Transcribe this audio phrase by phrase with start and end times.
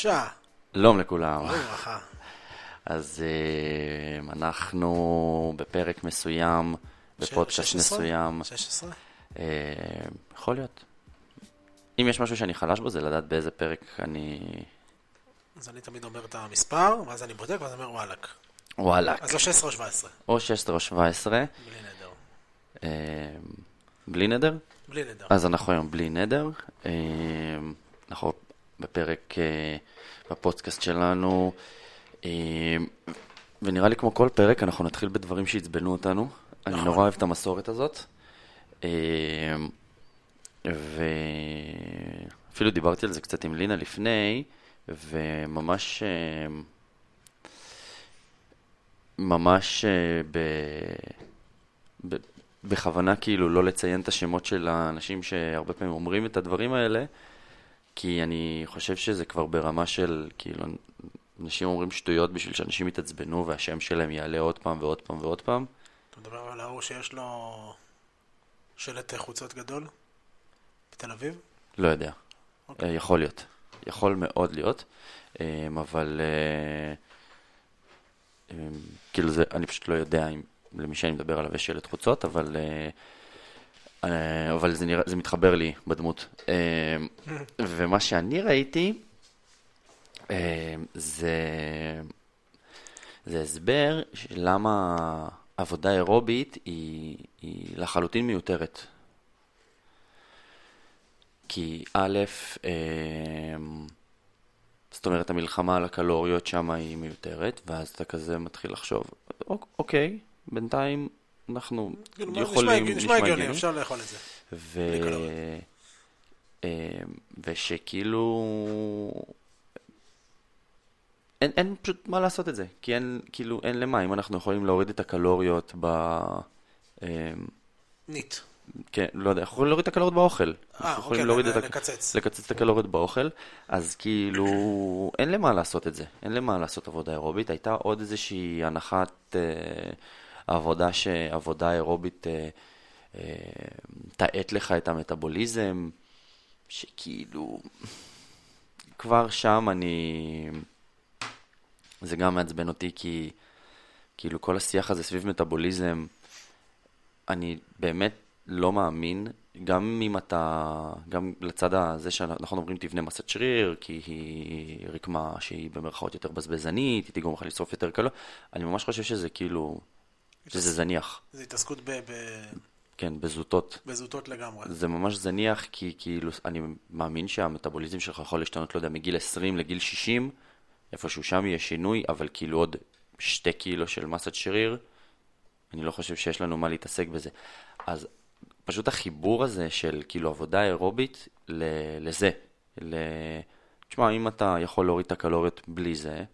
[0.00, 1.46] שלום לכולם.
[1.46, 1.98] ברכה.
[2.86, 6.74] אז אה, אנחנו בפרק מסוים,
[7.18, 7.98] בפודקאסט 16?
[7.98, 8.44] מסוים.
[8.44, 8.90] 16?
[9.38, 9.44] אה,
[10.34, 10.84] יכול להיות.
[11.98, 14.40] אם יש משהו שאני חלש בו, זה לדעת באיזה פרק אני...
[15.60, 18.28] אז אני תמיד אומר את המספר, ואז אני בודק, ואז אני אומר וואלאק.
[18.78, 19.22] וואלאק.
[19.22, 21.38] אז לא 16 או 17, או 16 או 17.
[21.38, 22.08] בלי נדר.
[22.82, 22.88] אה,
[24.08, 24.56] בלי נדר?
[24.88, 25.26] בלי נדר.
[25.30, 26.50] אז אנחנו היום בלי נדר.
[26.86, 26.90] אה,
[28.80, 29.76] בפרק אה,
[30.30, 31.52] בפודקאסט שלנו,
[32.24, 32.76] אה,
[33.62, 36.28] ונראה לי כמו כל פרק, אנחנו נתחיל בדברים שעצבנו אותנו.
[36.66, 36.86] אני נכון.
[36.86, 37.98] נורא אוהב את המסורת הזאת.
[38.84, 39.56] אה,
[40.64, 44.44] ואפילו דיברתי על זה קצת עם לינה לפני,
[44.88, 46.02] וממש...
[49.18, 49.84] ממש
[50.30, 50.38] ב...
[52.08, 52.16] ב...
[52.64, 57.04] בכוונה כאילו לא לציין את השמות של האנשים שהרבה פעמים אומרים את הדברים האלה,
[58.00, 60.64] כי אני חושב שזה כבר ברמה של, כאילו,
[61.40, 65.66] אנשים אומרים שטויות בשביל שאנשים יתעצבנו והשם שלהם יעלה עוד פעם ועוד פעם ועוד פעם.
[66.10, 67.74] אתה מדבר על ההוא שיש לו
[68.76, 69.86] שלט חוצות גדול?
[70.92, 71.40] בתל אביב?
[71.78, 72.12] לא יודע.
[72.68, 72.88] אוקיי.
[72.88, 73.44] אה, יכול להיות.
[73.86, 74.84] יכול מאוד להיות.
[75.40, 76.94] אה, אבל אה,
[79.12, 80.42] כאילו זה, אני פשוט לא יודע אם
[80.78, 82.56] למי שאני מדבר עליו יש שלט חוצות, אבל,
[84.02, 86.26] אבל זה, נראה, זה מתחבר לי בדמות.
[86.48, 86.96] אה,
[87.60, 88.98] ומה שאני ראיתי
[90.30, 91.30] אה, זה,
[93.26, 94.96] זה הסבר למה
[95.56, 98.80] עבודה אירובית היא, היא לחלוטין מיותרת.
[101.48, 102.18] כי א',
[104.92, 109.04] זאת אומרת, המלחמה על הקלוריות שם היא מיותרת, ואז אתה כזה מתחיל לחשוב,
[109.46, 110.18] "אוק- אוקיי,
[110.48, 111.08] בינתיים
[111.56, 114.16] אנחנו כאילו, יכולים, נשמע- הגיוני, אפשר לאכול את זה.
[114.52, 114.80] ו...
[116.64, 116.68] אמ,
[117.44, 118.44] ושכאילו...
[121.42, 124.66] אין, אין פשוט מה לעשות את זה, כי אין, כאילו, אין למה, אם אנחנו יכולים
[124.66, 126.18] להוריד את הקלוריות ב...
[127.02, 127.08] אמ,
[128.08, 128.34] ניט.
[128.92, 130.52] כן, לא יודע, אנחנו יכולים להוריד את הקלוריות באוכל.
[130.84, 132.16] אה, אוקיי, להוריד את לקצץ.
[132.16, 133.28] לקצץ את הקלוריות באוכל,
[133.68, 134.46] אז כאילו,
[135.18, 137.50] אין למה לעשות את זה, אין למה לעשות עבודה אירובית.
[137.50, 139.40] הייתה עוד איזושהי הנחת אה,
[140.46, 142.48] עבודה שעבודה אירובית אה,
[143.14, 143.22] אה,
[144.16, 145.90] תאט לך את המטאבוליזם,
[146.68, 147.60] שכאילו,
[148.98, 150.50] כבר שם אני...
[152.02, 153.30] זה גם מעצבן אותי, כי
[154.16, 156.06] כאילו כל השיח הזה סביב מטאבוליזם,
[157.28, 158.12] אני באמת
[158.46, 159.26] לא מאמין,
[159.64, 165.70] גם אם אתה, גם לצד הזה שאנחנו אומרים תבנה מסת שריר, כי היא רקמה שהיא
[165.70, 168.12] במרכאות יותר בזבזנית, היא תגרום לך לשרוף יותר קלות,
[168.56, 169.80] אני ממש חושב שזה כאילו,
[170.48, 172.52] שזה זניח, זה התעסקות ב- ב-
[172.96, 173.78] כן, בזוטות.
[173.86, 174.64] בזוטות לגמרי.
[174.68, 179.56] זה ממש זניח, כי כאילו, אני מאמין שהמטאבוליזם שלך יכול להשתנות, לא יודע, מגיל 20
[179.56, 180.30] לגיל 60,
[180.92, 182.76] איפשהו שם יהיה שינוי, אבל כאילו עוד
[183.18, 184.78] שתי קילו של מסת שריר,
[185.74, 187.30] אני לא חושב שיש לנו מה להתעסק בזה.
[187.86, 188.06] אז
[188.64, 192.30] פשוט החיבור הזה של כאילו עבודה אירובית ל- לזה,
[192.80, 192.94] ל...
[193.88, 196.24] תשמע, אם אתה יכול להוריד את הקלוריות בלי זה,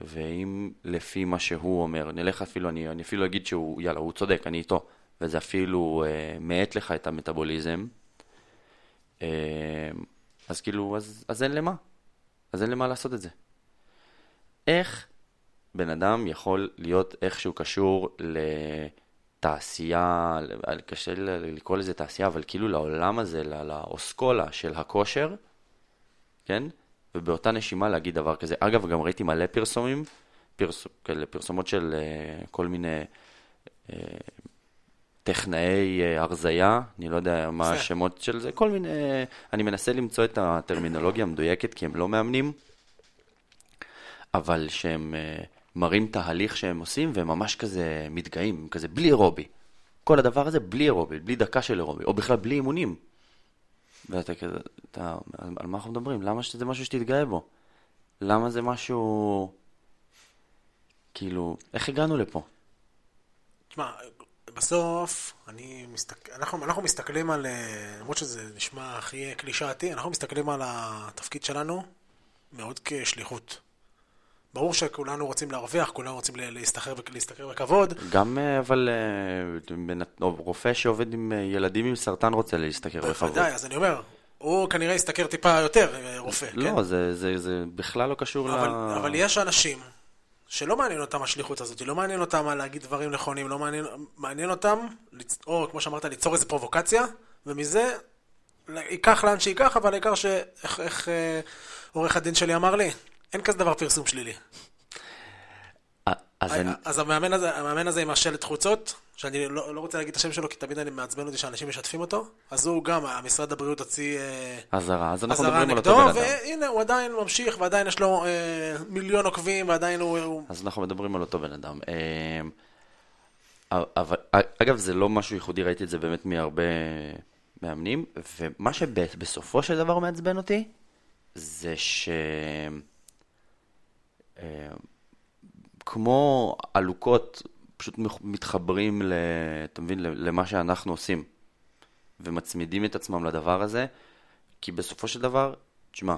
[0.00, 4.42] ואם לפי מה שהוא אומר, נלך אפילו, אני, אני אפילו אגיד שהוא, יאללה, הוא צודק,
[4.46, 4.86] אני איתו,
[5.20, 7.86] וזה אפילו אה, מאט לך את המטאבוליזם,
[9.22, 9.90] אה,
[10.48, 11.74] אז כאילו, אז, אז אין למה.
[12.52, 13.28] אז אין למה לעשות את זה.
[14.66, 15.06] איך
[15.74, 18.16] בן אדם יכול להיות איכשהו קשור
[19.40, 20.38] לתעשייה,
[20.86, 25.34] קשה לקרוא לזה תעשייה, אבל כאילו לעולם הזה, לאוסקולה של הכושר,
[26.44, 26.62] כן?
[27.14, 28.54] ובאותה נשימה להגיד דבר כזה.
[28.60, 30.04] אגב, גם ראיתי מלא פרסומים,
[30.56, 33.00] פרס, כאלה פרסומות של uh, כל מיני
[33.90, 33.92] uh,
[35.22, 37.74] טכנאי uh, הרזייה, אני לא יודע מה יפה.
[37.74, 38.88] השמות של זה, כל מיני,
[39.52, 42.52] אני מנסה למצוא את הטרמינולוגיה המדויקת, כי הם לא מאמנים,
[44.34, 45.46] אבל שהם uh,
[45.76, 49.44] מראים תהליך שהם עושים, והם ממש כזה מתגאים, כזה בלי אירובי.
[50.04, 52.96] כל הדבר הזה בלי אירובי, בלי דקה של אירובי, או בכלל בלי אימונים.
[54.08, 54.58] ואתה כזה,
[54.90, 56.22] אתה, על, על מה אנחנו מדברים?
[56.22, 57.44] למה שזה משהו שתתגאה בו?
[58.20, 59.52] למה זה משהו...
[61.14, 62.42] כאילו, איך הגענו לפה?
[63.68, 63.90] תשמע,
[64.54, 70.48] בסוף, אני מסתכל, אנחנו, אנחנו מסתכלים על, אה, למרות שזה נשמע הכי קלישאתי, אנחנו מסתכלים
[70.48, 71.82] על התפקיד שלנו
[72.52, 73.60] מאוד כשליחות.
[74.54, 79.76] ברור שכולנו רוצים להרוויח, כולנו רוצים לה- להשתכר, בכ- להשתכר בכבוד, גם, אה, אבל, אה,
[80.20, 83.30] רופא שעובד עם אה, ילדים עם סרטן רוצה להשתכר בכבוד.
[83.30, 84.00] בוודאי, אז אני אומר,
[84.38, 86.56] הוא כנראה ישתכר טיפה יותר, רופא, כן?
[86.60, 88.72] לא, זה, זה, זה בכלל לא קשור אבל, ל...
[88.98, 89.78] אבל יש אנשים
[90.46, 93.84] שלא מעניין אותם השליחות הזאת, לא מעניין אותם להגיד דברים נכונים, לא מעניין,
[94.16, 94.78] מעניין אותם,
[95.46, 97.04] או כמו שאמרת, ליצור איזה פרובוקציה,
[97.46, 97.92] ומזה
[98.68, 100.26] ייקח לאן שייקח, אבל העיקר ש...
[100.64, 101.40] איך, איך אה,
[101.92, 102.90] עורך הדין שלי אמר לי,
[103.34, 104.32] אין כזה דבר פרסום שלילי.
[106.08, 106.70] אה, אז אני...
[106.84, 110.32] אז המאמן הזה, המאמן הזה עם השלט חוצות, שאני לא, לא רוצה להגיד את השם
[110.32, 114.18] שלו, כי תמיד אני מעצבן אותי שאנשים משתפים אותו, אז הוא גם, משרד הבריאות הוציא
[114.18, 116.16] אה, אזהרה, אז אנחנו מדברים על אותו בן אדם.
[116.16, 120.42] והנה, הוא עדיין ממשיך, ועדיין יש לו אה, מיליון עוקבים, ועדיין הוא...
[120.48, 121.78] אז אנחנו מדברים על אותו בן אדם.
[121.88, 122.50] אמ,
[123.72, 124.16] אבל,
[124.62, 126.62] אגב, זה לא משהו ייחודי, ראיתי את זה באמת מהרבה
[127.62, 128.04] מאמנים,
[128.40, 130.68] ומה שבסופו של דבר מעצבן אותי,
[131.34, 132.08] זה ש...
[134.38, 134.46] אמ,
[135.80, 137.42] כמו עלוקות,
[137.76, 139.12] פשוט מתחברים, ל,
[139.64, 141.24] אתה מבין, למה שאנחנו עושים,
[142.20, 143.86] ומצמידים את עצמם לדבר הזה,
[144.60, 145.54] כי בסופו של דבר,
[145.90, 146.16] תשמע,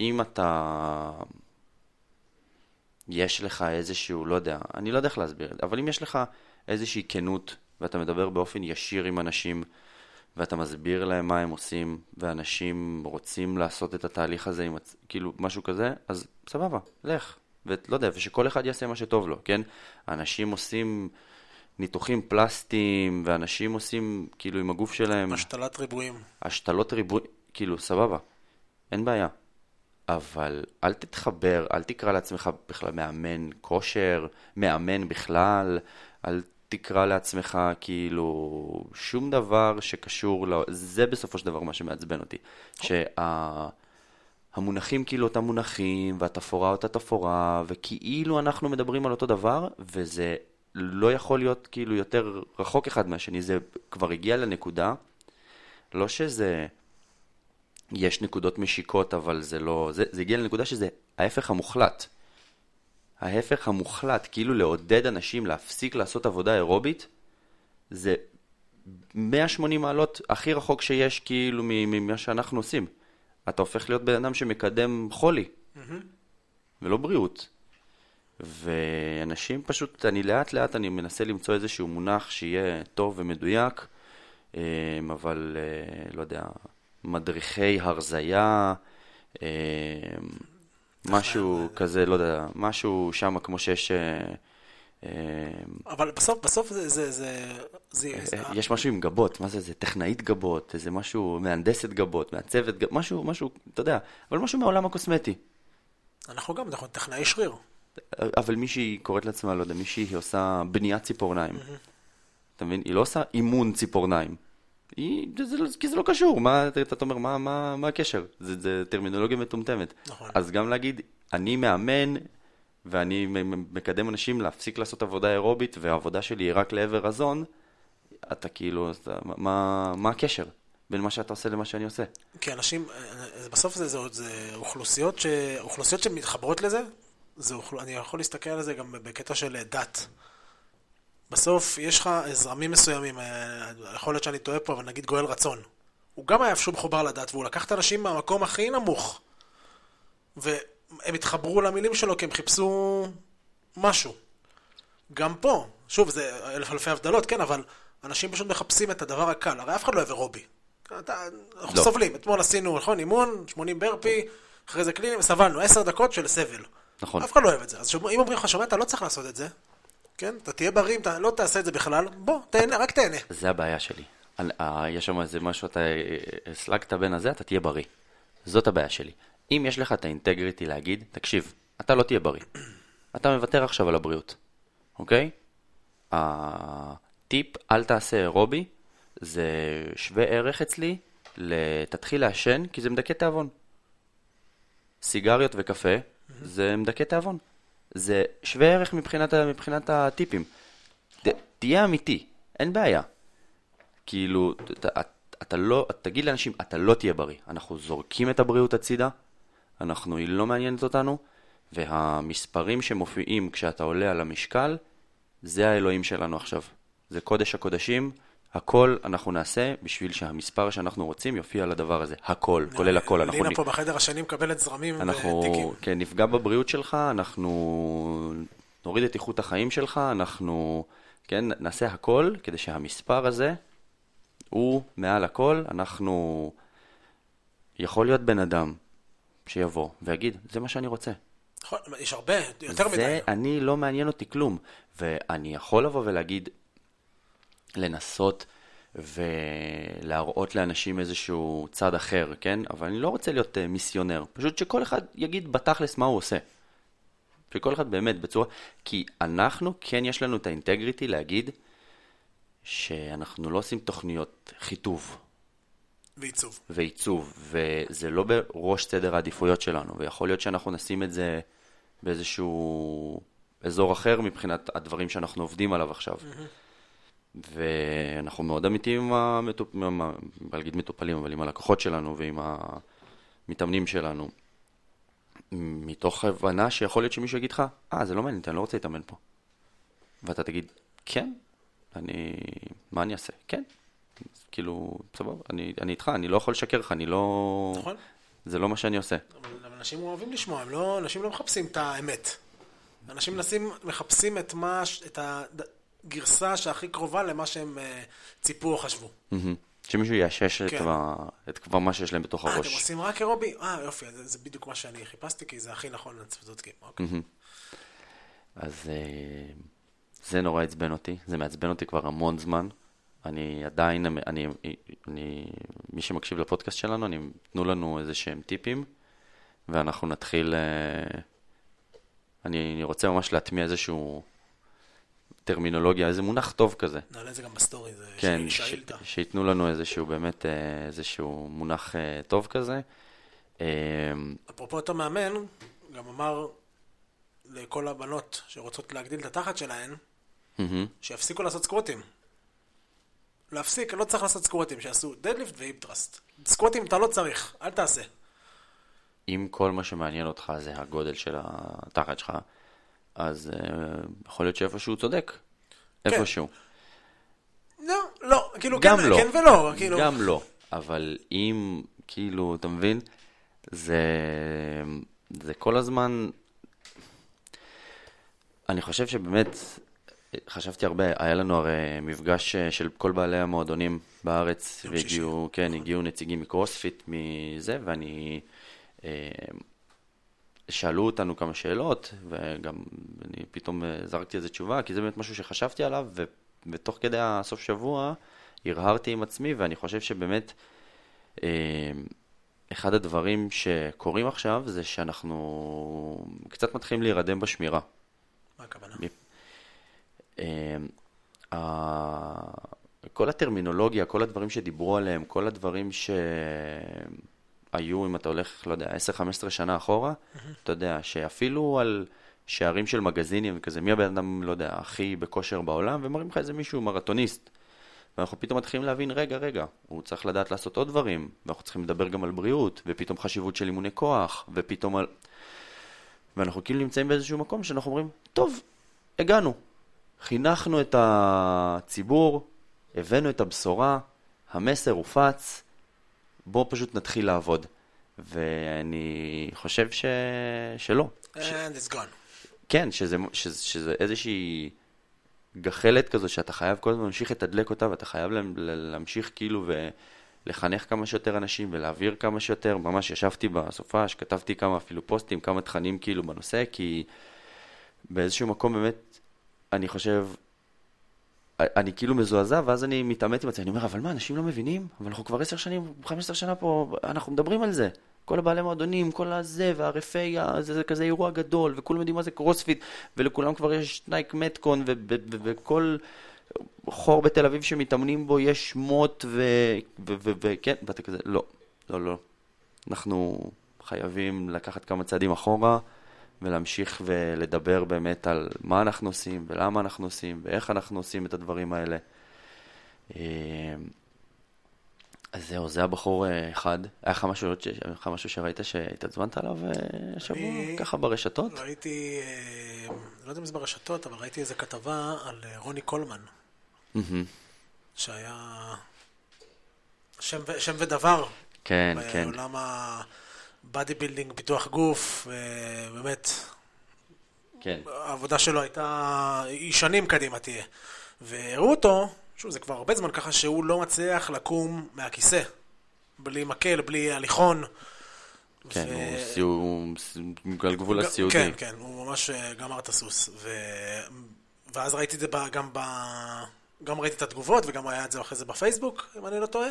[0.00, 1.12] אם אתה...
[3.08, 6.02] יש לך איזשהו, לא יודע, אני לא יודע איך להסביר את זה, אבל אם יש
[6.02, 6.18] לך
[6.68, 9.64] איזושהי כנות, ואתה מדבר באופן ישיר עם אנשים,
[10.38, 14.76] ואתה מסביר להם מה הם עושים, ואנשים רוצים לעשות את התהליך הזה, עם,
[15.08, 17.36] כאילו, משהו כזה, אז סבבה, לך.
[17.66, 19.60] ולא יודע, ושכל אחד יעשה מה שטוב לו, כן?
[20.08, 21.08] אנשים עושים
[21.78, 25.32] ניתוחים פלסטיים, ואנשים עושים, כאילו, עם הגוף שלהם...
[25.32, 26.14] השתלת ריבועים.
[26.42, 28.18] השתלות ריבועים, כאילו, סבבה,
[28.92, 29.28] אין בעיה.
[30.08, 34.26] אבל אל תתחבר, אל תקרא לעצמך בכלל מאמן כושר,
[34.56, 35.78] מאמן בכלל,
[36.26, 42.36] אל תקרא לעצמך כאילו שום דבר שקשור, לא, זה בסופו של דבר מה שמעצבן אותי.
[44.52, 50.36] שהמונחים כאילו אותם מונחים, והתפאורה אותה תפאורה, וכאילו אנחנו מדברים על אותו דבר, וזה
[50.74, 53.58] לא יכול להיות כאילו יותר רחוק אחד מהשני, זה
[53.90, 54.94] כבר הגיע לנקודה,
[55.94, 56.66] לא שזה...
[57.92, 59.90] יש נקודות משיקות, אבל זה לא...
[59.92, 60.88] זה, זה הגיע לנקודה שזה
[61.18, 62.06] ההפך המוחלט.
[63.20, 67.06] ההפך המוחלט, כאילו לעודד אנשים להפסיק לעשות עבודה אירובית,
[67.90, 68.14] זה
[69.14, 72.86] 180 מעלות הכי רחוק שיש כאילו ממה שאנחנו עושים.
[73.48, 75.80] אתה הופך להיות בן אדם שמקדם חולי, mm-hmm.
[76.82, 77.48] ולא בריאות.
[78.40, 83.86] ואנשים פשוט, אני לאט לאט אני מנסה למצוא איזשהו מונח שיהיה טוב ומדויק,
[84.56, 84.60] אה,
[85.10, 86.42] אבל אה, לא יודע,
[87.04, 88.74] מדריכי הרזייה,
[89.42, 89.48] אה,
[91.04, 93.90] משהו כזה, לא יודע, משהו שם כמו שיש...
[95.04, 95.10] אה,
[95.86, 97.50] אבל בסוף, בסוף זה, זה, זה,
[97.90, 98.10] זה...
[98.34, 102.78] אה, יש משהו עם גבות, מה זה, זה טכנאית גבות, איזה משהו, מהנדסת גבות, מעצבת
[102.78, 103.98] גבות, משהו, משהו, אתה יודע,
[104.30, 105.34] אבל משהו מהעולם הקוסמטי.
[106.28, 107.52] אנחנו גם, אנחנו טכנאי שריר.
[108.36, 111.54] אבל מישהי קוראת לעצמה, לא יודע, מישהי עושה בניית ציפורניים.
[112.56, 112.82] אתה מבין?
[112.84, 114.36] היא לא עושה אימון ציפורניים.
[114.96, 118.24] היא, זה, זה, כי זה לא קשור, מה, אתה, אתה אומר, מה, מה, מה הקשר?
[118.40, 119.94] זה, זה טרמינולוגיה מטומטמת.
[120.06, 120.30] נכון.
[120.34, 121.00] אז גם להגיד,
[121.32, 122.14] אני מאמן,
[122.84, 123.26] ואני
[123.72, 127.44] מקדם אנשים להפסיק לעשות עבודה אירובית, והעבודה שלי היא רק לעבר רזון,
[128.32, 130.44] אתה כאילו, אתה, מה, מה הקשר
[130.90, 132.04] בין מה שאתה עושה למה שאני עושה?
[132.40, 135.26] כי אנשים, אה, בסוף זה, זה, זה אוכלוסיות, ש,
[135.60, 136.80] אוכלוסיות שמתחברות לזה,
[137.36, 140.06] זה, אני יכול להסתכל על זה גם בקטע של דת.
[141.30, 145.62] בסוף יש לך זרמים מסוימים, אה, יכול להיות שאני טועה פה, אבל נגיד גואל רצון.
[146.14, 149.20] הוא גם היה איפשהו מחובר לדת, והוא לקח את האנשים מהמקום הכי נמוך.
[150.36, 153.06] והם התחברו למילים שלו כי הם חיפשו
[153.76, 154.14] משהו.
[155.14, 157.62] גם פה, שוב, זה אלף אלפי הבדלות, כן, אבל
[158.04, 159.60] אנשים פשוט מחפשים את הדבר הקל.
[159.60, 160.44] הרי אף אחד לא אוהב אירובי.
[160.92, 161.82] אנחנו לא.
[161.82, 162.14] סובלים.
[162.14, 164.26] אתמול עשינו, נכון, אימון, 80 ברפי,
[164.68, 166.64] אחרי זה קלינים, וסבלנו, 10 דקות של סבל.
[167.02, 167.22] נכון.
[167.22, 167.78] אף אחד לא אוהב את זה.
[167.78, 169.48] אז אם אומרים לך, שומע, אתה לא צריך לעשות את זה,
[170.18, 170.34] כן?
[170.42, 173.16] אתה תהיה בריא, אתה לא תעשה את זה בכלל, בוא, תהנה, רק תהנה.
[173.30, 174.02] זה הבעיה שלי.
[174.88, 175.80] יש שם איזה משהו, אתה
[176.50, 177.84] הסלגת בין הזה, אתה תהיה בריא.
[178.44, 179.12] זאת הבעיה שלי.
[179.50, 182.42] אם יש לך את האינטגריטי להגיד, תקשיב, אתה לא תהיה בריא.
[183.16, 184.36] אתה מוותר עכשיו על הבריאות,
[184.98, 185.30] אוקיי?
[186.12, 188.64] הטיפ, אל תעשה אירובי,
[189.20, 189.46] זה
[189.96, 190.98] שווה ערך אצלי,
[191.88, 193.48] תתחיל לעשן, כי זה מדכא תיאבון.
[195.02, 195.94] סיגריות וקפה,
[196.42, 197.38] זה מדכא תיאבון.
[197.94, 200.44] זה שווה ערך מבחינת, מבחינת הטיפים.
[201.22, 201.28] ת,
[201.58, 202.26] תהיה אמיתי,
[202.58, 203.02] אין בעיה.
[204.06, 204.88] כאילו, אתה,
[205.42, 207.36] אתה לא, תגיד לאנשים, אתה לא תהיה בריא.
[207.48, 209.08] אנחנו זורקים את הבריאות הצידה,
[209.80, 211.18] אנחנו, היא לא מעניינת אותנו,
[211.72, 214.76] והמספרים שמופיעים כשאתה עולה על המשקל,
[215.42, 216.62] זה האלוהים שלנו עכשיו.
[217.10, 218.10] זה קודש הקודשים,
[218.54, 222.14] הכל אנחנו נעשה בשביל שהמספר שאנחנו רוצים יופיע על הדבר הזה.
[222.24, 223.20] הכל, כולל הכל.
[223.30, 225.68] לינה פה בחדר השני מקבלת זרמים ותיקים.
[225.80, 228.34] כן, נפגע בבריאות שלך, אנחנו
[228.86, 230.84] נוריד את איכות החיים שלך, אנחנו,
[231.28, 233.54] כן, נעשה הכל כדי שהמספר הזה
[234.50, 235.64] הוא מעל הכל.
[235.70, 236.52] אנחנו...
[237.78, 238.74] יכול להיות בן אדם
[239.46, 241.10] שיבוא ויגיד, זה מה שאני רוצה.
[241.64, 242.96] נכון, יש הרבה, יותר מדי.
[242.96, 244.58] זה, אני, לא מעניין אותי כלום.
[245.00, 246.48] ואני יכול לבוא ולהגיד,
[247.76, 248.46] לנסות
[248.94, 252.60] ולהראות לאנשים איזשהו צד אחר, כן?
[252.70, 256.38] אבל אני לא רוצה להיות uh, מיסיונר, פשוט שכל אחד יגיד בתכלס מה הוא עושה.
[257.54, 258.46] שכל אחד באמת בצורה...
[258.84, 261.50] כי אנחנו, כן יש לנו את האינטגריטי להגיד
[262.62, 265.18] שאנחנו לא עושים תוכניות חיטוב.
[266.16, 266.60] ועיצוב.
[266.70, 271.40] ועיצוב, וזה לא בראש סדר העדיפויות שלנו, ויכול להיות שאנחנו נשים את זה
[272.02, 273.20] באיזשהו
[273.62, 276.14] אזור אחר מבחינת הדברים שאנחנו עובדים עליו עכשיו.
[276.14, 276.67] Mm-hmm.
[277.34, 280.00] ואנחנו מאוד אמיתיים עם המטופלים,
[280.52, 282.38] להגיד מטופלים, אבל עם הלקוחות שלנו ועם
[283.48, 284.28] המתאמנים שלנו.
[285.52, 289.00] מתוך הבנה שיכול להיות שמישהו יגיד לך, אה, זה לא מעניין אני לא רוצה להתאמן
[289.06, 289.16] פה.
[290.22, 290.72] ואתה תגיד,
[291.06, 291.32] כן,
[291.96, 292.32] אני,
[292.92, 293.32] מה אני אעשה?
[293.48, 293.62] כן.
[294.52, 297.74] כאילו, סבבה, אני, אני איתך, אני לא יכול לשקר לך, אני לא...
[297.78, 297.96] נכון.
[298.46, 299.16] זה לא מה שאני עושה.
[299.40, 302.28] אבל אנשים אוהבים לשמוע, הם לא, אנשים לא מחפשים את האמת.
[303.08, 305.18] אנשים מנסים, מחפשים את מה, את
[306.08, 307.80] הגרסה שהכי קרובה למה שהם uh,
[308.42, 309.10] ציפו או חשבו.
[309.88, 310.84] שמישהו יאשש כן.
[311.48, 312.56] את כבר מה שיש להם בתוך 아, הראש.
[312.56, 313.54] אה, אתם עושים רק אירובי?
[313.60, 316.72] אה, יופי, זה, זה בדיוק מה שאני חיפשתי, כי זה הכי נכון לצוותים.
[316.82, 317.06] אוקיי.
[318.56, 322.68] אז uh, זה נורא עצבן אותי, זה מעצבן אותי כבר המון זמן.
[323.26, 324.46] אני עדיין, אני,
[325.08, 325.46] אני,
[325.92, 327.18] מי שמקשיב לפודקאסט שלנו, אני,
[327.52, 328.84] תנו לנו איזה שהם טיפים,
[329.68, 330.54] ואנחנו נתחיל,
[332.44, 334.22] אני, אני רוצה ממש להטמיע איזשהו
[335.48, 337.00] טרמינולוגיה, איזה מונח טוב כזה.
[337.10, 338.96] נעלה את זה גם בסטורי, זה כן, שאילתה.
[339.02, 342.80] ש, שייתנו לנו איזשהו באמת, אה, איזשהו מונח אה, טוב כזה.
[343.60, 343.66] אה,
[344.50, 345.32] אפרופו אותו מאמן,
[345.94, 346.46] גם אמר
[347.50, 349.94] לכל הבנות שרוצות להגדיל את התחת שלהן,
[351.00, 352.00] שיפסיקו לעשות סקווטים.
[353.52, 356.20] להפסיק, לא צריך לעשות סקווטים, שיעשו דדליפט ואיפטרסט.
[356.46, 358.02] סקווטים אתה לא צריך, אל תעשה.
[359.28, 362.32] אם כל מה שמעניין אותך זה הגודל של התחת שלך,
[363.18, 365.32] אז uh, יכול להיות שאיפשהו צודק.
[366.04, 366.10] כן.
[366.12, 366.48] איפשהו.
[367.86, 369.16] לא, לא, כאילו גם כן, לא.
[369.16, 369.72] כן ולא.
[369.76, 369.98] כאילו...
[369.98, 373.00] גם לא, אבל אם, כאילו, אתה מבין?
[373.70, 374.02] זה,
[375.30, 376.30] זה כל הזמן...
[378.68, 379.56] אני חושב שבאמת,
[380.48, 385.80] חשבתי הרבה, היה לנו הרי מפגש אה, של כל בעלי המועדונים בארץ, והגיעו, כן, נכון.
[385.80, 388.40] הגיעו נציגים מקרוספיט מזה, ואני...
[390.68, 392.74] אה, שאלו אותנו כמה שאלות, וגם
[393.24, 396.08] אני פתאום אה, זרקתי איזה תשובה, כי זה באמת משהו שחשבתי עליו,
[396.66, 398.14] ותוך כדי הסוף שבוע
[398.66, 400.52] הרהרתי עם עצמי, ואני חושב שבאמת
[401.42, 401.92] אה,
[402.72, 407.80] אחד הדברים שקורים עכשיו זה שאנחנו קצת מתחילים להירדם בשמירה.
[408.58, 408.94] מה הכוונה?
[410.38, 410.76] אה,
[413.12, 416.10] כל הטרמינולוגיה, כל הדברים שדיברו עליהם, כל הדברים ש...
[417.72, 418.86] היו, אם אתה הולך, לא יודע,
[419.46, 420.38] 10-15 שנה אחורה, mm-hmm.
[420.62, 422.06] אתה יודע, שאפילו על
[422.46, 426.52] שערים של מגזינים וכזה, מי הבן אדם, לא יודע, הכי בכושר בעולם, ומראים לך איזה
[426.52, 427.50] מישהו מרתוניסט.
[428.18, 432.08] ואנחנו פתאום מתחילים להבין, רגע, רגע, הוא צריך לדעת לעשות עוד דברים, ואנחנו צריכים לדבר
[432.08, 435.06] גם על בריאות, ופתאום חשיבות של אימוני כוח, ופתאום על...
[436.36, 438.60] ואנחנו כאילו נמצאים באיזשהו מקום שאנחנו אומרים, טוב,
[439.18, 439.54] הגענו.
[440.20, 442.46] חינכנו את הציבור,
[442.94, 443.98] הבאנו את הבשורה,
[444.52, 445.62] המסר הופץ,
[446.50, 447.66] בוא פשוט נתחיל לעבוד.
[448.18, 450.04] ואני חושב ש...
[450.76, 451.08] שלא.
[451.34, 451.96] And it's gone.
[452.68, 454.70] כן, שזה, שזה, שזה איזושהי
[455.56, 459.66] גחלת כזו שאתה חייב כל הזמן להמשיך לתדלק אותה ואתה חייב להמשיך כאילו
[460.46, 462.76] ולחנך כמה שיותר אנשים ולהעביר כמה שיותר.
[462.76, 467.04] ממש ישבתי בסופה, שכתבתי כמה אפילו פוסטים, כמה תכנים כאילו בנושא, כי
[468.10, 469.18] באיזשהו מקום באמת,
[469.72, 470.26] אני חושב,
[471.60, 474.86] אני כאילו מזועזע, ואז אני מתעמת עם עצמי, אני אומר, אבל מה, אנשים לא מבינים?
[475.00, 477.88] אבל אנחנו כבר עשר שנים, חמש עשר שנה פה, אנחנו מדברים על זה.
[478.24, 482.30] כל הבעלי מועדונים, כל הזה, והרפי, זה, זה כזה אירוע גדול, וכולם יודעים מה זה
[482.30, 482.84] קרוספיט,
[483.16, 484.84] ולכולם כבר יש Nike Metcon,
[485.30, 485.96] וכל
[486.86, 489.24] חור בתל אביב שמתאמנים בו יש מוט,
[490.04, 491.42] וכן, ואתה כזה, לא,
[491.90, 492.18] לא, לא.
[492.90, 493.38] אנחנו
[493.82, 495.78] חייבים לקחת כמה צעדים אחורה.
[496.42, 501.72] ולהמשיך ולדבר באמת על מה אנחנו עושים ולמה אנחנו עושים ואיך אנחנו עושים את הדברים
[501.72, 501.96] האלה.
[503.16, 503.20] אה,
[505.32, 506.78] אז זהו, זה הבחור אה, אחד.
[507.02, 507.52] היה לך משהו,
[507.84, 509.70] לך משהו שראית שהתעצבנת עליו אה,
[510.16, 511.52] השבוע, ככה ברשתות?
[511.58, 512.20] ראיתי,
[513.24, 516.20] לא יודע אם זה ברשתות, אבל ראיתי איזה כתבה על רוני קולמן,
[517.96, 518.74] שהיה
[520.20, 521.26] שם, שם דבר.
[521.64, 522.24] כן, כן.
[522.24, 522.54] בעולם
[523.72, 525.26] bodybuilding, פיתוח גוף,
[525.94, 526.30] באמת,
[527.60, 527.80] כן.
[527.86, 530.64] העבודה שלו הייתה, היא שנים קדימה תהיה.
[531.20, 535.42] והראו אותו, שוב, זה כבר הרבה זמן ככה, שהוא לא מצליח לקום מהכיסא.
[536.18, 537.64] בלי מקל, בלי הליכון.
[538.70, 538.92] כן, ו...
[539.42, 541.32] הוא, סיום, על גבול הסיעודי.
[541.34, 543.28] כן, כן, הוא ממש אה, גמר את הסוס.
[543.36, 543.48] ו...
[544.74, 545.78] ואז ראיתי את זה גם ב...
[546.84, 549.68] גם ראיתי את התגובות, וגם היה את זה אחרי זה בפייסבוק, אם אני לא טועה,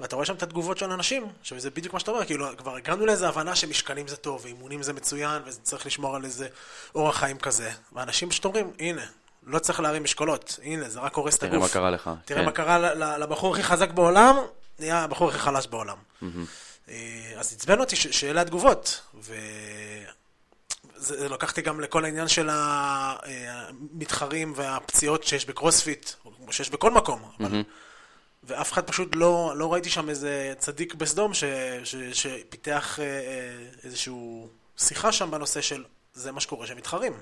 [0.00, 3.06] ואתה רואה שם את התגובות של אנשים, שזה בדיוק מה שאתה אומר, כאילו, כבר הגענו
[3.06, 6.48] לאיזו הבנה שמשקלים זה טוב, ואימונים זה מצוין, וצריך לשמור על איזה
[6.94, 7.70] אורח חיים כזה.
[7.92, 9.02] ואנשים פשוט אומרים, הנה,
[9.42, 11.52] לא צריך להרים משקולות, הנה, זה רק הורס את הגוף.
[11.54, 12.10] תראה מה קרה לך.
[12.24, 12.46] תראה כן.
[12.46, 12.78] מה קרה
[13.18, 14.36] לבחור הכי חזק בעולם,
[14.78, 15.96] נהיה הבחור הכי חלש בעולם.
[16.88, 16.94] אה,
[17.38, 19.36] אז עצבן אותי ש- שאלה התגובות, וזה
[20.96, 26.10] זה לקחתי גם לכל העניין של אה, המתחרים והפציעות שיש בקרוספיט,
[26.46, 27.62] או שיש בכל מקום, אבל...
[28.46, 31.44] ואף אחד פשוט לא, לא ראיתי שם איזה צדיק בסדום ש,
[31.84, 34.14] ש, שפיתח אה, אה, איזושהי
[34.78, 35.84] שיחה שם בנושא של
[36.14, 37.12] זה מה שקורה שמתחרים.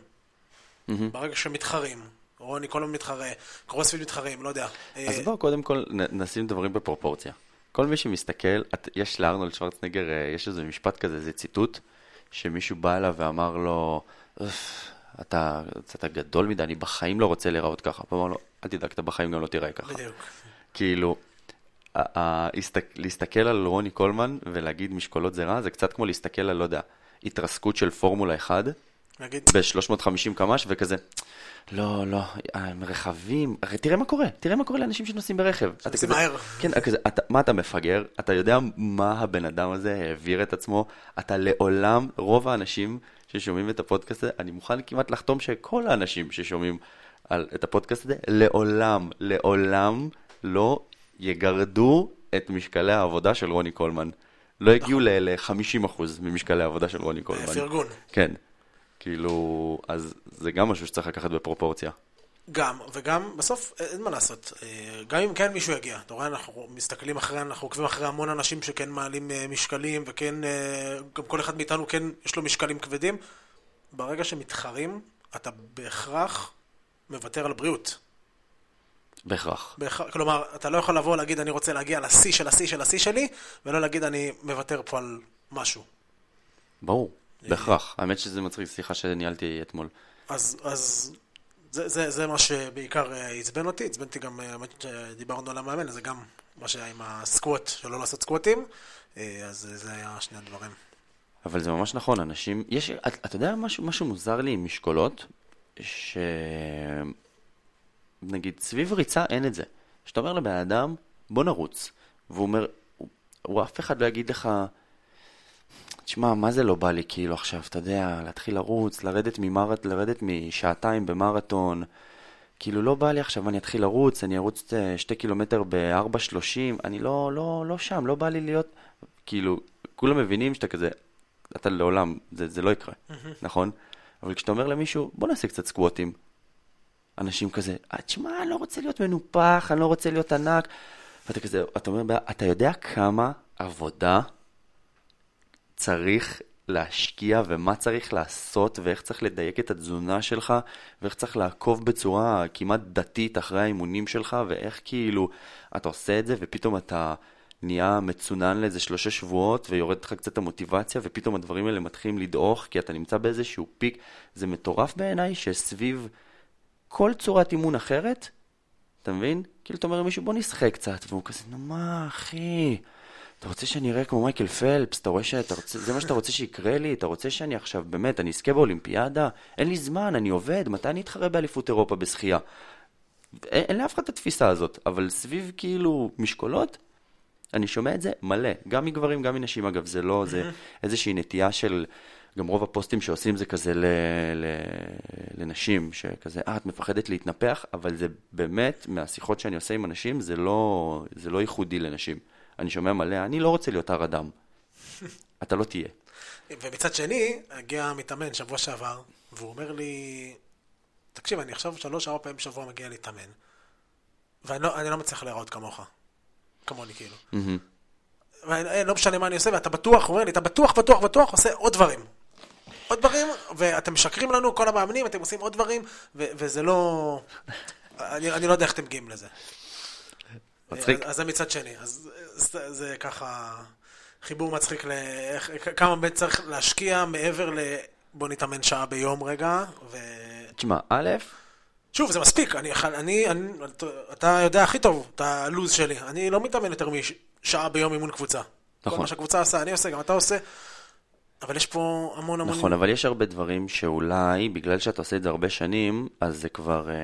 [0.88, 2.00] ברגע שמתחרים,
[2.38, 3.28] רוני כל הזמן מתחרה,
[3.66, 4.68] קרוספיט מתחרים, לא יודע.
[4.96, 7.32] אה, אז בואו קודם כל נ- נשים דברים בפרופורציה.
[7.72, 10.04] כל מי שמסתכל, את, יש לארנולד שוורצנגר,
[10.34, 11.78] יש איזה משפט כזה, איזה ציטוט,
[12.30, 14.02] שמישהו בא אליו ואמר לו,
[14.40, 14.84] "אוף,
[15.20, 15.62] אתה
[15.94, 18.02] אתה גדול מדי, אני בחיים לא רוצה להיראות ככה.
[18.08, 19.94] הוא אמר לו, אל תדאג, אתה בחיים גם לא תיראה ככה.
[19.94, 20.14] בדיוק.
[20.74, 21.16] כאילו,
[22.96, 26.80] להסתכל על רוני קולמן ולהגיד משקולות זה רע, זה קצת כמו להסתכל על, לא יודע,
[27.24, 28.64] התרסקות של פורמולה 1
[29.20, 30.96] נגיד, ב-350 קמ"ש וכזה,
[31.72, 32.20] לא, לא,
[32.54, 35.70] הם רכבים, הרי תראה מה קורה, תראה מה קורה לאנשים שנוסעים ברכב.
[35.76, 36.36] אתה שנוסעים כזה- מהר.
[36.60, 38.04] כן, כזה, אתה, מה אתה מפגר?
[38.20, 40.86] אתה יודע מה הבן אדם הזה העביר את עצמו?
[41.18, 46.78] אתה לעולם, רוב האנשים ששומעים את הפודקאסט הזה, אני מוכן כמעט לחתום שכל האנשים ששומעים
[47.30, 50.08] על, את הפודקאסט הזה, לעולם, לעולם
[50.44, 50.80] לא
[51.18, 54.10] יגרדו את משקלי העבודה של רוני קולמן.
[54.60, 57.46] לא יגיעו ל-50% ממשקלי העבודה של רוני קולמן.
[57.46, 57.86] פרגון.
[58.12, 58.32] כן.
[59.00, 61.90] כאילו, אז זה גם משהו שצריך לקחת בפרופורציה.
[62.52, 64.52] גם, וגם, בסוף, אין מה לעשות.
[64.62, 65.98] אה, גם אם כן מישהו יגיע.
[66.06, 70.44] אתה רואה, אנחנו מסתכלים אחרי, אנחנו עוקבים אחרי המון אנשים שכן מעלים אה, משקלים, וכן,
[70.44, 73.16] אה, גם כל אחד מאיתנו כן, יש לו משקלים כבדים.
[73.92, 75.00] ברגע שמתחרים,
[75.36, 76.52] אתה בהכרח
[77.10, 77.98] מוותר על בריאות.
[79.26, 79.74] בהכרח.
[79.78, 82.98] בהכרח, כלומר, אתה לא יכול לבוא להגיד, אני רוצה להגיע לשיא של השיא של השיא
[82.98, 83.28] שלי,
[83.66, 85.20] ולא להגיד, אני מוותר פה על
[85.52, 85.84] משהו.
[86.82, 87.10] ברור,
[87.42, 87.94] בהכרח.
[87.98, 89.88] האמת שזה מצחיק, סליחה שניהלתי אתמול.
[90.28, 91.12] אז, אז
[91.70, 95.58] זה, זה, זה מה שבעיקר אה, עצבן אותי, עצבן אותי גם, אה, האמת שדיברנו על
[95.58, 96.22] המאמן, זה גם
[96.56, 98.66] מה שהיה עם הסקווט, שלא לעשות סקווטים,
[99.16, 100.70] אה, אז זה היה שני הדברים.
[101.46, 105.26] אבל זה ממש נכון, אנשים, יש, אתה, אתה יודע משהו, משהו מוזר לי עם משקולות,
[105.80, 106.18] ש...
[108.30, 109.62] נגיד, סביב ריצה אין את זה.
[110.04, 110.94] שאתה אומר לבן אדם,
[111.30, 111.92] בוא נרוץ,
[112.30, 112.66] והוא אומר,
[113.42, 114.48] הוא, אף אחד לא יגיד לך,
[116.04, 120.18] תשמע, מה זה לא בא לי כאילו עכשיו, אתה יודע, להתחיל לרוץ, לרדת ממרט, לרדת
[120.22, 121.82] משעתיים במרתון,
[122.58, 126.98] כאילו לא בא לי עכשיו, אני אתחיל לרוץ, אני ארוץ אה, שתי קילומטר ב-4.30, אני
[126.98, 128.66] לא, לא, לא שם, לא בא לי להיות,
[129.26, 129.60] כאילו,
[129.96, 130.88] כולם מבינים שאתה כזה,
[131.56, 132.94] אתה לעולם, זה, זה לא יקרה,
[133.42, 133.70] נכון?
[134.22, 136.12] אבל כשאתה אומר למישהו, בוא נעשה קצת סקווטים,
[137.18, 140.68] אנשים כזה, "אה, תשמע, אני לא רוצה להיות מנופח, אני לא רוצה להיות ענק,
[141.28, 144.20] ואתה כזה, אתה אומר, אתה יודע כמה עבודה
[145.76, 150.54] צריך להשקיע ומה צריך לעשות ואיך צריך לדייק את התזונה שלך
[151.02, 155.28] ואיך צריך לעקוב בצורה כמעט דתית אחרי האימונים שלך ואיך כאילו
[155.76, 157.14] אתה עושה את זה ופתאום אתה
[157.62, 162.78] נהיה מצונן לאיזה שלושה שבועות ויורד לך קצת המוטיבציה ופתאום הדברים האלה מתחילים לדעוך כי
[162.78, 163.98] אתה נמצא באיזשהו פיק.
[164.34, 166.08] זה מטורף בעיניי שסביב
[166.96, 168.28] כל צורת אימון אחרת,
[169.02, 169.42] אתה מבין?
[169.64, 172.76] כאילו אתה אומר למישהו בוא נשחק קצת והוא כזה נו מה אחי?
[173.38, 176.32] אתה רוצה שאני אראה כמו מייקל פלפס, אתה רואה שאתה רוצה, זה מה שאתה רוצה
[176.32, 179.28] שיקרה לי, אתה רוצה שאני עכשיו, באמת, אני אזכה באולימפיאדה,
[179.58, 182.38] אין לי זמן, אני עובד, מתי אני אתחרה באליפות אירופה בשחייה?
[183.46, 186.78] אין, אין לאף אחד את התפיסה הזאת, אבל סביב כאילו משקולות,
[187.54, 189.66] אני שומע את זה מלא, גם מגברים, גם מנשים.
[189.66, 190.50] אגב, זה לא, זה
[190.82, 191.86] איזושהי נטייה של,
[192.38, 193.84] גם רוב הפוסטים שעושים זה כזה ל,
[194.34, 194.44] ל,
[195.38, 200.36] לנשים, שכזה, אה, את מפחדת להתנפח, אבל זה באמת, מהשיחות שאני עושה עם אנשים, זה
[200.36, 202.18] לא, זה לא ייחודי לנשים.
[202.58, 204.30] אני שומע מלא, אני לא רוצה להיות הר אדם.
[205.42, 205.88] אתה לא תהיה.
[206.50, 209.00] ומצד שני, הגיע מתאמן שבוע שעבר,
[209.32, 210.34] והוא אומר לי,
[211.12, 213.30] תקשיב, אני עכשיו שלוש, ארבע פעמים בשבוע מגיע להתאמן,
[214.44, 215.80] ואני לא, לא מצליח להיראות כמוך.
[216.66, 217.16] כמוני, כאילו.
[218.46, 221.32] ואני, לא משנה מה אני עושה, ואתה בטוח, הוא אומר לי, אתה בטוח, בטוח, בטוח,
[221.32, 222.00] עושה עוד דברים.
[222.88, 225.82] עוד דברים, ואתם משקרים לנו, כל המאמנים, אתם עושים עוד דברים,
[226.14, 227.20] ו- וזה לא...
[228.00, 229.26] אני, אני לא יודע איך אתם מגיעים לזה.
[230.72, 231.02] מצחיק.
[231.02, 231.78] אז, אז זה מצד שני.
[231.78, 233.54] אז זה, זה ככה
[234.22, 237.58] חיבור מצחיק לאיך, כמה באמת צריך להשקיע מעבר ל...
[238.14, 239.98] בוא נתאמן שעה ביום רגע, ו...
[240.56, 241.10] תשמע, א',
[241.92, 243.48] שוב, זה מספיק, אני, אני, אני,
[244.12, 246.88] אתה יודע הכי טוב את הלו"ז שלי, אני לא מתאמן יותר
[247.42, 248.40] משעה ביום אימון קבוצה.
[248.86, 248.96] נכון.
[248.96, 250.36] כל מה שהקבוצה עושה, אני עושה, גם אתה עושה.
[251.46, 252.56] אבל יש פה המון המון...
[252.56, 256.48] נכון, אבל יש הרבה דברים שאולי, בגלל שאתה עושה את זה הרבה שנים, אז זה
[256.48, 256.94] כבר אה,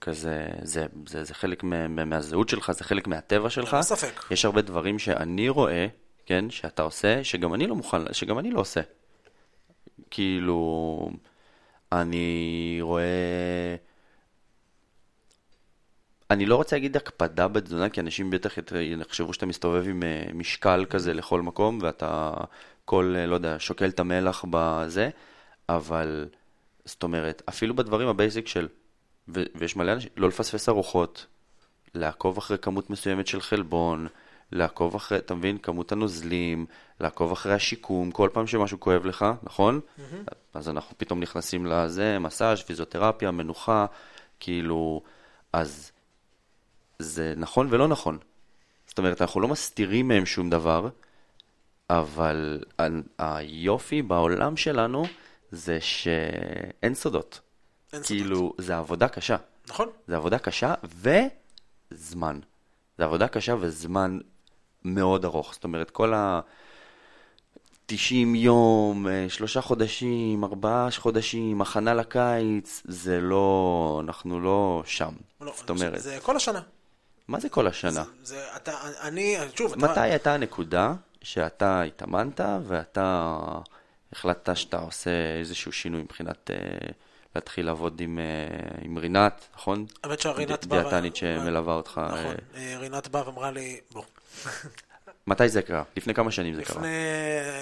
[0.00, 3.74] כזה, זה, זה, זה חלק מה, מה- מהזהות שלך, זה חלק מהטבע שלך.
[3.74, 4.24] אין ספק.
[4.30, 5.86] יש הרבה דברים שאני רואה,
[6.26, 8.80] כן, שאתה עושה, שגם אני לא מוכן, שגם אני לא עושה.
[10.10, 11.10] כאילו,
[11.92, 13.76] אני רואה...
[16.30, 18.54] אני לא רוצה להגיד הקפדה בתזונה, כי אנשים בטח
[19.00, 22.32] יחשבו שאתה מסתובב עם אה, משקל כזה לכל מקום, ואתה
[22.88, 25.10] כל, אה, לא יודע, שוקל את המלח בזה,
[25.68, 26.28] אבל,
[26.84, 28.68] זאת אומרת, אפילו בדברים ה basic של,
[29.28, 31.26] ו- ויש מלא אנשים, לא לפספס ארוחות,
[31.94, 34.06] לעקוב אחרי כמות מסוימת של חלבון,
[34.52, 36.66] לעקוב אחרי, אתה מבין, כמות הנוזלים,
[37.00, 39.80] לעקוב אחרי השיקום, כל פעם שמשהו כואב לך, נכון?
[40.54, 43.86] אז אנחנו פתאום נכנסים לזה, מסאז', פיזיותרפיה, מנוחה,
[44.40, 45.02] כאילו,
[45.52, 45.92] אז
[46.98, 48.18] זה נכון ולא נכון.
[48.86, 50.88] זאת אומרת, אנחנו לא מסתירים מהם שום דבר,
[51.90, 52.60] אבל
[53.18, 55.04] היופי בעולם שלנו
[55.50, 57.40] זה שאין סודות.
[57.92, 58.22] אין סודות.
[58.22, 59.36] כאילו, זה עבודה קשה.
[59.68, 59.88] נכון?
[60.08, 62.40] זה עבודה קשה וזמן.
[62.98, 64.18] זה עבודה קשה וזמן
[64.84, 65.54] מאוד ארוך.
[65.54, 66.40] זאת אומרת, כל ה...
[67.90, 74.02] 90 יום, אה, שלושה חודשים, ארבעה חודשים, הכנה לקיץ, זה לא...
[74.04, 75.12] אנחנו לא שם.
[75.40, 76.60] לא, זאת אומרת, זה כל השנה.
[77.28, 78.04] מה זה כל השנה?
[78.22, 79.90] זה, אתה, אני, שוב, אתה...
[79.90, 83.32] מתי הייתה הנקודה שאתה התאמנת ואתה
[84.12, 86.56] החלטת שאתה עושה איזשהו שינוי מבחינת אה,
[87.34, 88.24] להתחיל לעבוד עם, אה,
[88.82, 89.86] עם רינת, נכון?
[90.04, 90.82] האמת שהרינת באה...
[90.82, 92.00] דיאטנית שמלווה אותך.
[92.04, 92.16] נכון.
[92.56, 94.02] אה, אה, רינת באה ואמרה לי, בוא.
[95.26, 95.82] מתי זה קרה?
[95.96, 96.76] לפני כמה שנים זה קרה?
[96.76, 96.88] לפני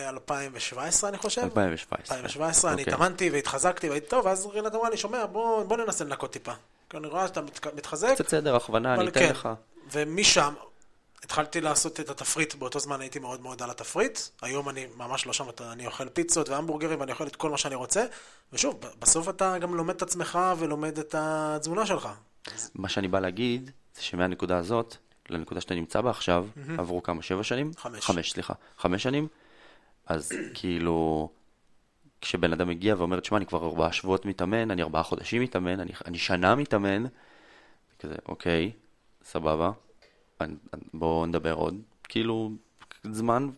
[0.09, 1.43] 2017, אני חושב.
[1.43, 2.17] 2017.
[2.17, 2.95] 2017, אני אוקיי.
[2.95, 6.53] התאמנתי והתחזקתי והייתי טוב, ואז רינת אמרה לי, שומע, בוא, בוא ננסה לנקות טיפה.
[6.91, 9.31] כי אני רואה שאתה מת- מתחזק, קצת סדר, הכוונה, אני אתן כן.
[9.31, 9.49] לך.
[9.93, 10.55] ומשם
[11.27, 14.19] התחלתי לעשות את התפריט, באותו זמן הייתי מאוד מאוד על התפריט.
[14.43, 17.75] היום אני ממש לא שם, אני אוכל פיצות והמבורגרים ואני אוכל את כל מה שאני
[17.75, 18.07] רוצה.
[18.53, 22.09] ושוב, בסוף אתה גם לומד את עצמך ולומד את התזונה שלך.
[22.75, 24.97] מה שאני בא להגיד, זה שמהנקודה הזאת,
[25.31, 26.47] לנקודה שאתה נמצא בה עכשיו,
[26.79, 27.23] עברו כמה?
[27.23, 27.71] שבע שנים?
[27.77, 28.05] חמש.
[28.05, 28.55] חמש, סליחה.
[28.79, 29.29] חמש שנים?
[30.07, 31.29] אז כאילו,
[32.21, 35.93] כשבן אדם מגיע ואומר, תשמע, אני כבר ארבעה שבועות מתאמן, אני ארבעה חודשים מתאמן, אני,
[36.05, 37.05] אני שנה מתאמן,
[37.99, 38.73] כזה, אוקיי,
[39.25, 39.71] סבבה,
[40.95, 41.75] בואו נדבר עוד.
[42.09, 42.51] כאילו,
[43.05, 43.49] זמן,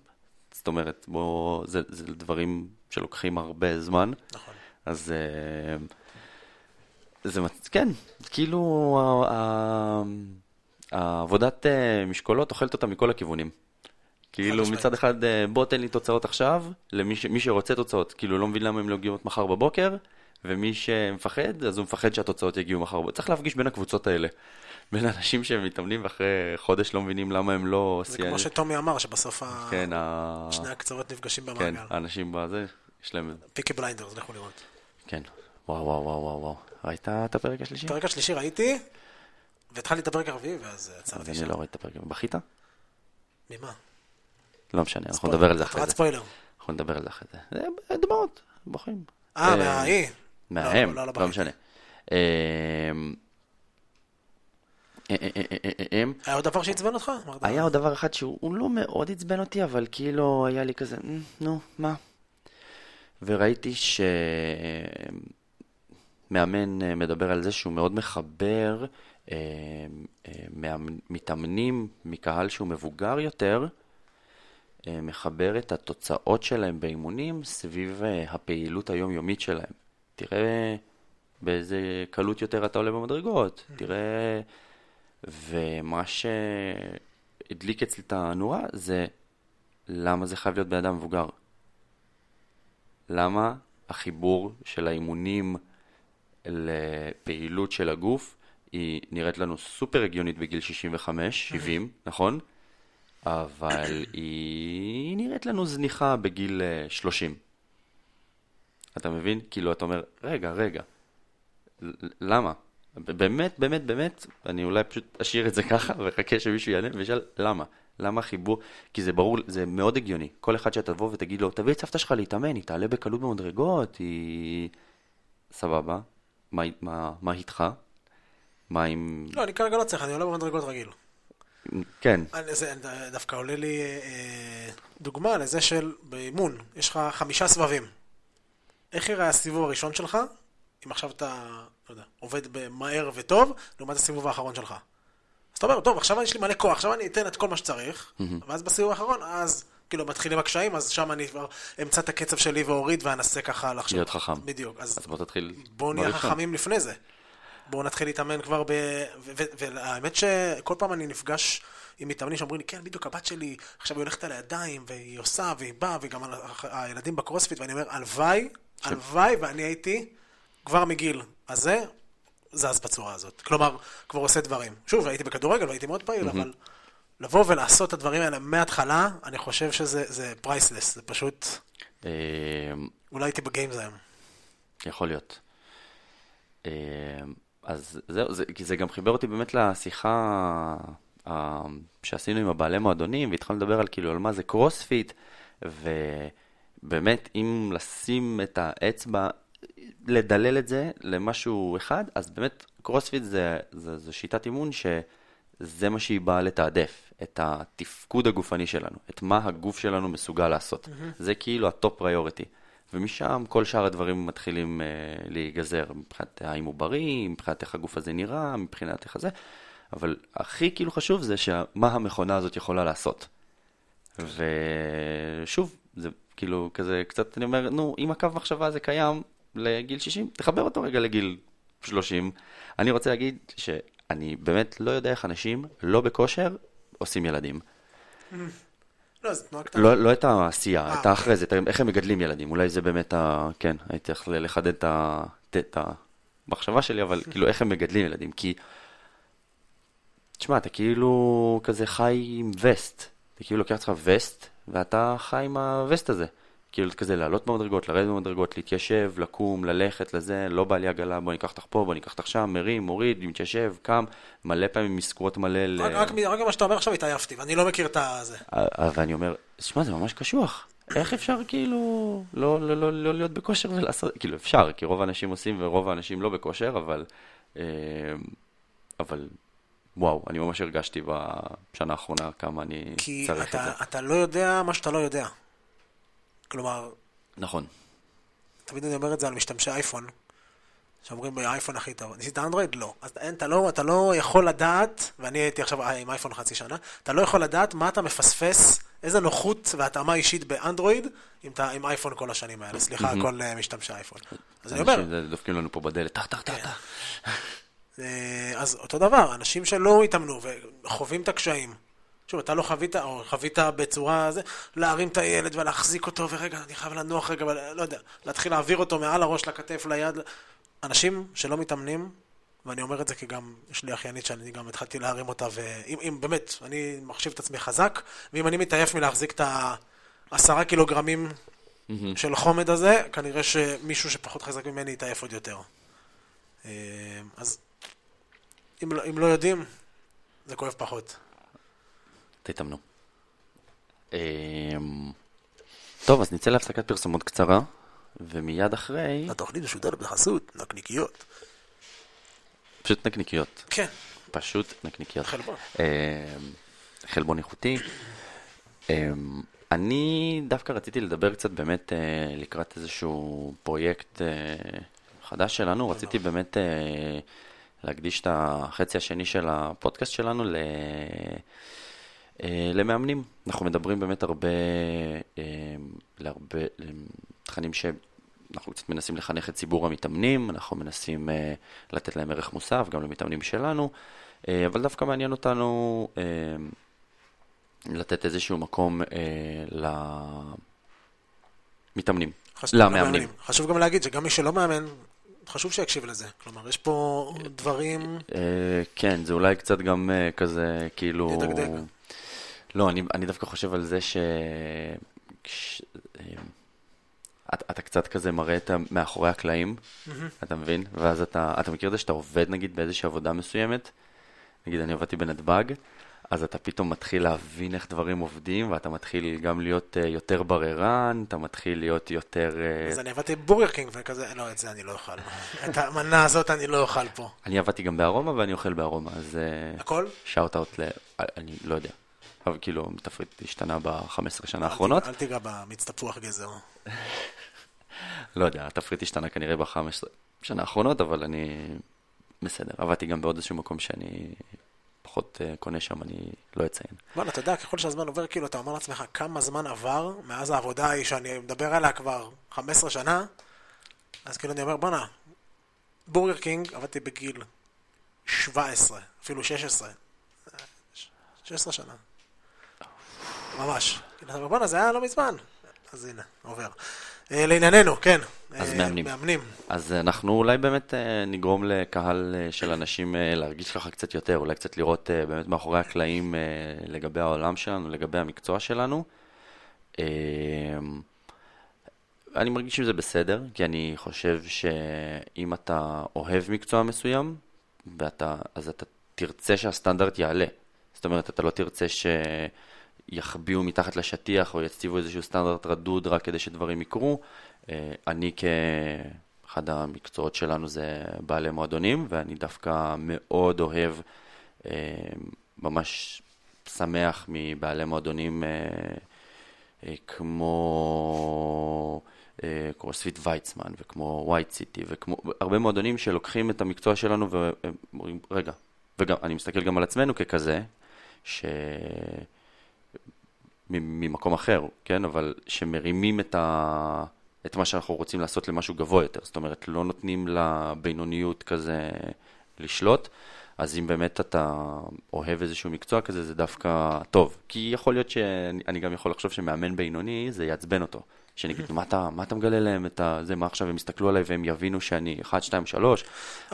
[0.53, 4.11] זאת אומרת, בואו, זה, זה דברים שלוקחים הרבה זמן.
[4.35, 4.55] נכון.
[4.87, 5.77] אז אה,
[7.25, 7.89] זה, כן,
[8.31, 8.99] כאילו
[10.93, 13.51] העבודת אה, משקולות אוכלת אותה מכל הכיוונים.
[14.33, 14.65] כאילו.
[14.73, 18.47] מצד אחד, אה, בוא תן לי תוצאות עכשיו, למי ש- מי שרוצה תוצאות, כאילו לא
[18.49, 19.97] מבין למה הם לא יגיעו מחר בבוקר,
[20.45, 23.11] ומי שמפחד, אז הוא מפחד שהתוצאות יגיעו מחר.
[23.11, 24.29] צריך להפגיש בין הקבוצות האלה.
[24.93, 28.03] בין אנשים שמתאמנים ואחרי חודש לא מבינים למה הם לא...
[28.07, 28.19] זה.
[28.19, 30.49] כמו שטומי אמר, שבסוף כן, ה...
[30.51, 31.81] שני הקצוות נפגשים כן, במעגל.
[31.91, 32.67] האנשים בזה,
[33.05, 33.37] יש להם...
[33.53, 34.63] פיקי בליינדרס, לכו לראות.
[35.07, 35.23] כן.
[35.69, 36.57] וואו, וואו, וואו, וואו, וואו.
[36.85, 37.87] ראית את הפרק השלישי?
[37.87, 38.79] את הפרק השלישי ראיתי,
[39.73, 41.49] והתחלתי את הפרק הרביעי, ואז אז עצרתי אני שם.
[41.49, 41.93] לא רואה את הפרק.
[41.97, 42.35] בכית?
[43.51, 43.73] ממה?
[44.75, 45.29] לא משנה, אנחנו.
[45.29, 45.91] נדבר על זה אחרי זה.
[45.91, 46.23] ספוילר.
[46.59, 47.61] אנחנו נדבר על זה אחרי זה.
[47.89, 49.05] זה דמעות, בוכים.
[49.37, 50.07] אה, אה, מהאי.
[50.51, 51.29] מההם, לא, לא, לא לא.
[51.29, 51.51] משנה.
[51.51, 51.55] אמ,
[52.13, 53.13] אה, אה, אה, אה, אה, אה,
[55.09, 57.13] היה עוד דבר שעצבן אותך?
[57.43, 60.97] היה עוד דבר אחד שהוא הוא לא מאוד עצבן אותי, אבל כאילו היה לי כזה,
[60.97, 61.95] "מ, נו, מה?
[63.23, 63.73] וראיתי
[66.31, 68.85] שמאמן אה, מדבר על זה שהוא מאוד מחבר
[69.33, 69.37] אה,
[70.29, 70.77] אה,
[71.11, 73.67] מתאמנים מקהל שהוא מבוגר יותר,
[74.87, 79.73] אה, מחבר את התוצאות שלהם באימונים סביב אה, הפעילות היומיומית שלהם.
[80.17, 80.77] תראה
[81.43, 84.41] באיזה קלות יותר אתה עולה במדרגות, תראה...
[85.25, 89.07] ומה שהדליק אצלי את הנורה זה
[89.89, 91.27] למה זה חייב להיות בן אדם מבוגר.
[93.09, 93.55] למה
[93.89, 95.57] החיבור של האימונים
[96.45, 98.37] לפעילות של הגוף
[98.73, 102.39] היא נראית לנו סופר הגיונית בגיל 65, 70, נכון?
[103.27, 107.35] אבל היא נראית לנו זניחה בגיל אה, 30.
[108.97, 109.41] אתה מבין?
[109.51, 110.83] כאילו, אתה אומר, רגע, רגע,
[112.21, 112.53] למה?
[113.05, 117.65] באמת, באמת, באמת, אני אולי פשוט אשאיר את זה ככה ואחכה שמישהו יענה וישאל למה?
[117.99, 118.59] למה חיבור?
[118.95, 120.29] כי זה ברור, זה מאוד הגיוני.
[120.41, 124.69] כל אחד שתבוא ותגיד לו, תביא את סבתא שלך להתאמן, היא תעלה בקלות במדרגות, היא...
[125.53, 125.99] סבבה.
[126.53, 127.65] מה, מה, מה איתך?
[128.71, 129.27] מה עם...
[129.35, 130.89] לא, אני כרגע לא צריך, אני עולה במדרגות רגיל.
[132.01, 132.75] כן, אני- זה
[133.13, 134.69] דווקא עולה לי אה,
[135.01, 137.83] דוגמה לזה של באימון, יש לך חמישה סבבים.
[138.93, 140.19] איך יראה הסיבוב הראשון שלך,
[140.87, 141.47] אם עכשיו אתה,
[141.89, 144.71] לא יודע, עובד מהר וטוב, לעומת הסיבוב האחרון שלך.
[144.73, 144.79] אז
[145.59, 148.13] אתה אומר, טוב, עכשיו יש לי מלא כוח, עכשיו אני אתן את כל מה שצריך,
[148.49, 151.47] ואז בסיבוב האחרון, אז כאילו מתחילים הקשיים, אז שם אני כבר
[151.83, 153.97] אמצא את הקצב שלי ואוריד ואנסה ככה לחשוב.
[153.97, 154.33] להיות חכם.
[154.45, 154.81] בדיוק.
[154.81, 156.13] אז אז בוא תתחיל בואו נהיה.
[156.13, 156.93] חכמים לפני זה.
[157.71, 158.73] בואו נתחיל להתאמן כבר ב...
[159.35, 161.63] והאמת שכל פעם אני נפגש
[161.99, 165.53] עם מתאמנים שאומרים לי, כן, בדיוק הבת שלי, עכשיו היא הולכת על הידיים, והיא עושה,
[165.59, 168.49] והיא באה, וגם על- הילדים בקרוספיט, ואני אומר, הלוואי,
[168.85, 170.09] הלוואי, ואני הייתי
[170.65, 171.85] כבר מגיל הזה,
[172.53, 173.41] זז בצורה הזאת.
[173.41, 173.77] כלומר,
[174.09, 174.75] כבר עושה דברים.
[174.87, 176.53] שוב, הייתי בכדורגל והייתי מאוד פעיל, אבל
[177.21, 181.47] לבוא ולעשות את הדברים האלה מההתחלה, אני חושב שזה priceless, זה פשוט...
[182.05, 182.11] אה,
[183.13, 183.93] אולי הייתי ב Games היום.
[184.87, 185.41] יכול להיות.
[186.67, 186.73] אה,
[187.63, 190.77] אז זהו, זה, כי זה גם חיבר אותי באמת לשיחה
[191.27, 191.63] אה,
[192.03, 195.13] שעשינו עם הבעלי מועדונים, והתחלנו לדבר על כאילו על מה זה קרוספיט,
[195.63, 199.29] ובאמת, אם לשים את האצבע,
[200.07, 205.99] לדלל את זה למשהו אחד, אז באמת קרוספיט זה, זה, זה שיטת אימון שזה מה
[205.99, 210.89] שהיא באה לתעדף, את התפקוד הגופני שלנו, את מה הגוף שלנו מסוגל לעשות.
[211.19, 212.45] זה כאילו ה top priority.
[212.95, 214.87] ומשם כל שאר הדברים מתחילים אה,
[215.29, 219.29] להיגזר, מבחינת האם הוא בריא, מבחינת איך הגוף הזה נראה, מבחינת איך זה,
[219.93, 223.29] אבל הכי כאילו חשוב זה שמה המכונה הזאת יכולה לעשות.
[224.19, 229.23] ושוב, זה כאילו כזה קצת, אני אומר, נו, אם הקו מחשבה הזה קיים
[229.55, 231.37] לגיל 60, תחבר אותו רגע לגיל
[231.83, 232.31] 30.
[232.79, 236.57] אני רוצה להגיד שאני באמת לא יודע איך אנשים לא בכושר
[236.99, 237.61] עושים ילדים.
[239.25, 239.83] לא, זו תנועה קטנה.
[239.83, 242.51] לא, לא את העשייה, אה, את האחרי זה, איך הם מגדלים ילדים.
[242.51, 243.49] אולי זה באמת ה...
[243.59, 244.85] כן, הייתי צריך לחדד
[245.57, 245.79] את
[246.49, 248.33] המחשבה שלי, אבל כאילו איך הם מגדלים ילדים.
[248.33, 248.55] כי,
[250.39, 253.05] תשמע, אתה כאילו כזה חי עם וסט.
[253.35, 256.27] אתה כאילו לוקח לך וסט, ואתה חי עם הווסט הזה.
[256.73, 261.33] כאילו כזה לעלות במדרגות, לרדת במדרגות, להתיישב, לקום, ללכת לזה, לא בא לי עגלה, בוא
[261.33, 264.05] ניקח אותך פה, בוא ניקח אותך שם, מרים, מוריד, מתיישב, קם,
[264.45, 265.83] מלא פעמים מסקרות מלא ל...
[265.83, 268.37] רק, ממה שאתה אומר עכשיו התעייפתי, ואני לא מכיר את הזה.
[268.55, 270.67] אה, ואני אומר, שמע, זה ממש קשוח.
[270.97, 275.31] איך אפשר כאילו לא, לא, לא, לא להיות בכושר ולעשות, כאילו אפשר, כי רוב האנשים
[275.31, 277.05] עושים ורוב האנשים לא בכושר, אבל,
[277.57, 277.63] אה,
[279.01, 279.29] אבל
[279.97, 283.85] וואו, אני ממש הרגשתי בשנה האחרונה כמה אני כי צריך אתה, את זה.
[283.85, 285.27] אתה לא יודע מה שאתה לא יודע.
[286.49, 286.91] כלומר,
[287.37, 287.67] נכון.
[288.65, 290.07] תמיד אני אומר את זה על משתמשי אייפון,
[291.03, 292.17] שאומרים לי, האייפון הכי טוב.
[292.17, 292.75] ניסית אנדרואיד?
[292.75, 292.95] לא.
[293.03, 296.55] אז אין, אתה לא, אתה לא יכול לדעת, ואני הייתי עכשיו אה, עם אייפון חצי
[296.55, 301.07] שנה, אתה לא יכול לדעת מה אתה מפספס, איזה נוחות והתאמה אישית באנדרואיד,
[301.45, 302.81] אם אתה עם אייפון כל השנים האלה.
[302.81, 304.21] סליחה, כל אה, משתמשי אייפון.
[304.65, 306.81] אז אני אומר, דופקים לנו פה בדלת, טח, טח, טח,
[308.57, 310.41] אז אותו דבר, אנשים שלא התאמנו
[310.85, 311.75] וחווים את הקשיים.
[312.29, 314.41] שוב, אתה לא חווית, או חווית בצורה זה,
[314.77, 318.77] להרים את הילד ולהחזיק אותו, ורגע, אני חייב לנוח רגע, אבל לא יודע, להתחיל להעביר
[318.77, 320.19] אותו מעל הראש לכתף, ליד.
[320.83, 322.11] אנשים שלא מתאמנים,
[322.67, 325.99] ואני אומר את זה כי גם יש לי אחיינית שאני גם התחלתי להרים אותה, ואם
[326.03, 329.41] אם, באמת, אני מחשיב את עצמי חזק, ואם אני מתעייף מלהחזיק את
[330.31, 331.29] העשרה קילוגרמים
[332.17, 335.59] של חומד הזה, כנראה שמישהו שפחות חזק ממני יתעייף עוד יותר.
[336.65, 336.71] אה,
[337.37, 337.59] אז
[338.83, 339.65] אם לא, אם לא יודעים,
[340.47, 341.17] זה כואב פחות.
[342.53, 342.79] תתאמנו.
[344.13, 344.19] אמ,
[346.07, 347.61] טוב, אז נצא להפסקת פרסומות קצרה,
[348.21, 351.25] ומיד אחרי, התוכנית משודרת בחסות נקניקיות.
[352.83, 353.65] פשוט נקניקיות.
[353.71, 353.87] כן,
[354.31, 355.27] פשוט נקניקיות.
[355.27, 355.55] חלבון.
[355.79, 355.85] אמ,
[357.07, 357.77] חלבון איכותי.
[358.91, 364.79] אמ, אני דווקא רציתי לדבר קצת באמת אה, לקראת איזשהו פרויקט אה,
[365.23, 367.19] חדש שלנו, רציתי באמת אה,
[367.85, 370.57] להקדיש את החצי השני של הפודקאסט שלנו ל...
[372.43, 373.23] אה, למאמנים.
[373.47, 374.49] אנחנו מדברים באמת הרבה,
[375.39, 375.45] אה,
[376.19, 376.59] להרבה,
[377.43, 381.55] תכנים שאנחנו קצת מנסים לחנך את ציבור המתאמנים, אנחנו מנסים אה,
[381.93, 383.91] לתת להם ערך מוסף, גם למתאמנים שלנו,
[384.67, 386.09] אבל דווקא מעניין אותנו
[387.87, 389.01] לתת איזשהו מקום
[391.97, 393.29] למתאמנים, חשוב למאמנים.
[393.45, 394.87] חשוב גם להגיד שגם מי שלא מאמן,
[395.49, 396.27] חשוב שיקשיב לזה.
[396.45, 398.19] כלומר, יש פה דברים...
[398.95, 401.39] כן, זה אולי קצת גם כזה, כאילו...
[401.43, 401.69] לדגדג.
[402.75, 404.17] לא, אני, אני דווקא חושב על זה ש...
[405.45, 405.83] כש...
[406.21, 406.25] אה,
[407.55, 409.77] אתה, אתה קצת כזה מראה את מאחורי הקלעים,
[410.43, 410.85] אתה מבין?
[410.93, 413.91] ואז אתה, אתה מכיר את זה שאתה עובד נגיד באיזושהי עבודה מסוימת,
[414.67, 415.65] נגיד אני עבדתי בנתב"ג,
[416.31, 421.25] אז אתה פתאום מתחיל להבין איך דברים עובדים, ואתה מתחיל גם להיות אה, יותר בררן,
[421.29, 422.51] אתה מתחיל להיות יותר...
[422.61, 425.13] אה, אז אני עבדתי בבורגר קינג וכזה, לא, את זה אני לא אוכל.
[425.69, 427.31] את המנה הזאת אני לא אוכל פה.
[427.47, 429.37] אני עבדתי גם בארומה ואני אוכל בארומה, אז...
[429.37, 430.07] אה, הכל?
[430.25, 430.83] שאוט אאוט ל...
[431.37, 431.91] אני לא יודע.
[432.49, 435.07] אבל כאילו, התפריט השתנה ב-15 שנה אל האחרונות.
[435.07, 436.49] אל תיגע במיץ תפוח גזר.
[438.37, 440.09] לא יודע, התפריט השתנה כנראה ב-15
[440.43, 441.69] שנה האחרונות, אבל אני...
[442.43, 442.73] בסדר.
[442.79, 444.35] עבדתי גם בעוד איזשהו מקום שאני
[445.03, 446.95] פחות פחות אה, קונה שם, אני לא אציין.
[447.17, 450.87] וואלה, אתה יודע, ככל שהזמן עובר, כאילו, אתה אומר לעצמך, כמה זמן עבר מאז העבודה
[450.87, 453.25] ההיא שאני מדבר עליה כבר 15 שנה,
[454.25, 455.07] אז כאילו אני אומר, בואנה,
[456.07, 457.43] בורגר קינג, עבדתי בגיל
[458.27, 459.89] 17, אפילו 16.
[461.45, 461.95] 16 שנה.
[463.59, 464.01] ממש.
[464.35, 465.35] אומר, בואנה, זה היה לא מזמן.
[465.93, 466.69] אז הנה, עובר.
[467.33, 468.21] אה, לענייננו, כן.
[468.55, 469.05] אז אה, מאמנים.
[469.05, 469.41] מאמנים.
[469.69, 474.39] אז אנחנו אולי באמת אה, נגרום לקהל אה, של אנשים אה, להרגיש ככה קצת יותר,
[474.39, 476.41] אולי קצת לראות אה, באמת מאחורי הקלעים אה,
[476.87, 479.05] לגבי העולם שלנו, לגבי המקצוע שלנו.
[479.99, 480.05] אה,
[482.37, 487.37] אני מרגיש שזה בסדר, כי אני חושב שאם אתה אוהב מקצוע מסוים,
[487.99, 490.47] ואתה, אז אתה תרצה שהסטנדרט יעלה.
[490.95, 491.87] זאת אומרת, אתה לא תרצה
[493.11, 497.21] שיחביאו מתחת לשטיח או יציבו איזשהו סטנדרט רדוד רק כדי שדברים יקרו.
[497.71, 503.95] אה, אני כאחד המקצועות שלנו זה בעלי מועדונים, ואני דווקא מאוד אוהב,
[504.67, 504.73] אה,
[505.59, 506.23] ממש
[506.69, 510.41] שמח מבעלי מועדונים אה, כמו
[512.79, 518.53] קרוספיט ויצמן וכמו ווייט סיטי וכמו הרבה מועדונים שלוקחים את המקצוע שלנו ואומרים, רגע,
[518.99, 520.63] וגם, אני מסתכל גם על עצמנו ככזה,
[521.25, 521.45] ש...
[523.71, 525.05] ממקום אחר, כן?
[525.05, 527.05] אבל שמרימים את, ה...
[527.47, 529.21] את מה שאנחנו רוצים לעשות למשהו גבוה יותר.
[529.23, 531.91] זאת אומרת, לא נותנים לבינוניות כזה
[532.61, 533.09] לשלוט.
[533.59, 534.55] אז אם באמת אתה
[535.13, 537.37] אוהב איזשהו מקצוע כזה, זה דווקא טוב.
[537.49, 541.01] כי יכול להיות שאני גם יכול לחשוב שמאמן בינוני, זה יעצבן אותו.
[541.37, 543.01] שאני אגיד, מה אתה, מה אתה מגלה להם את.
[543.23, 546.09] זה, מה עכשיו הם יסתכלו עליי והם יבינו שאני 1, 2, 3, אני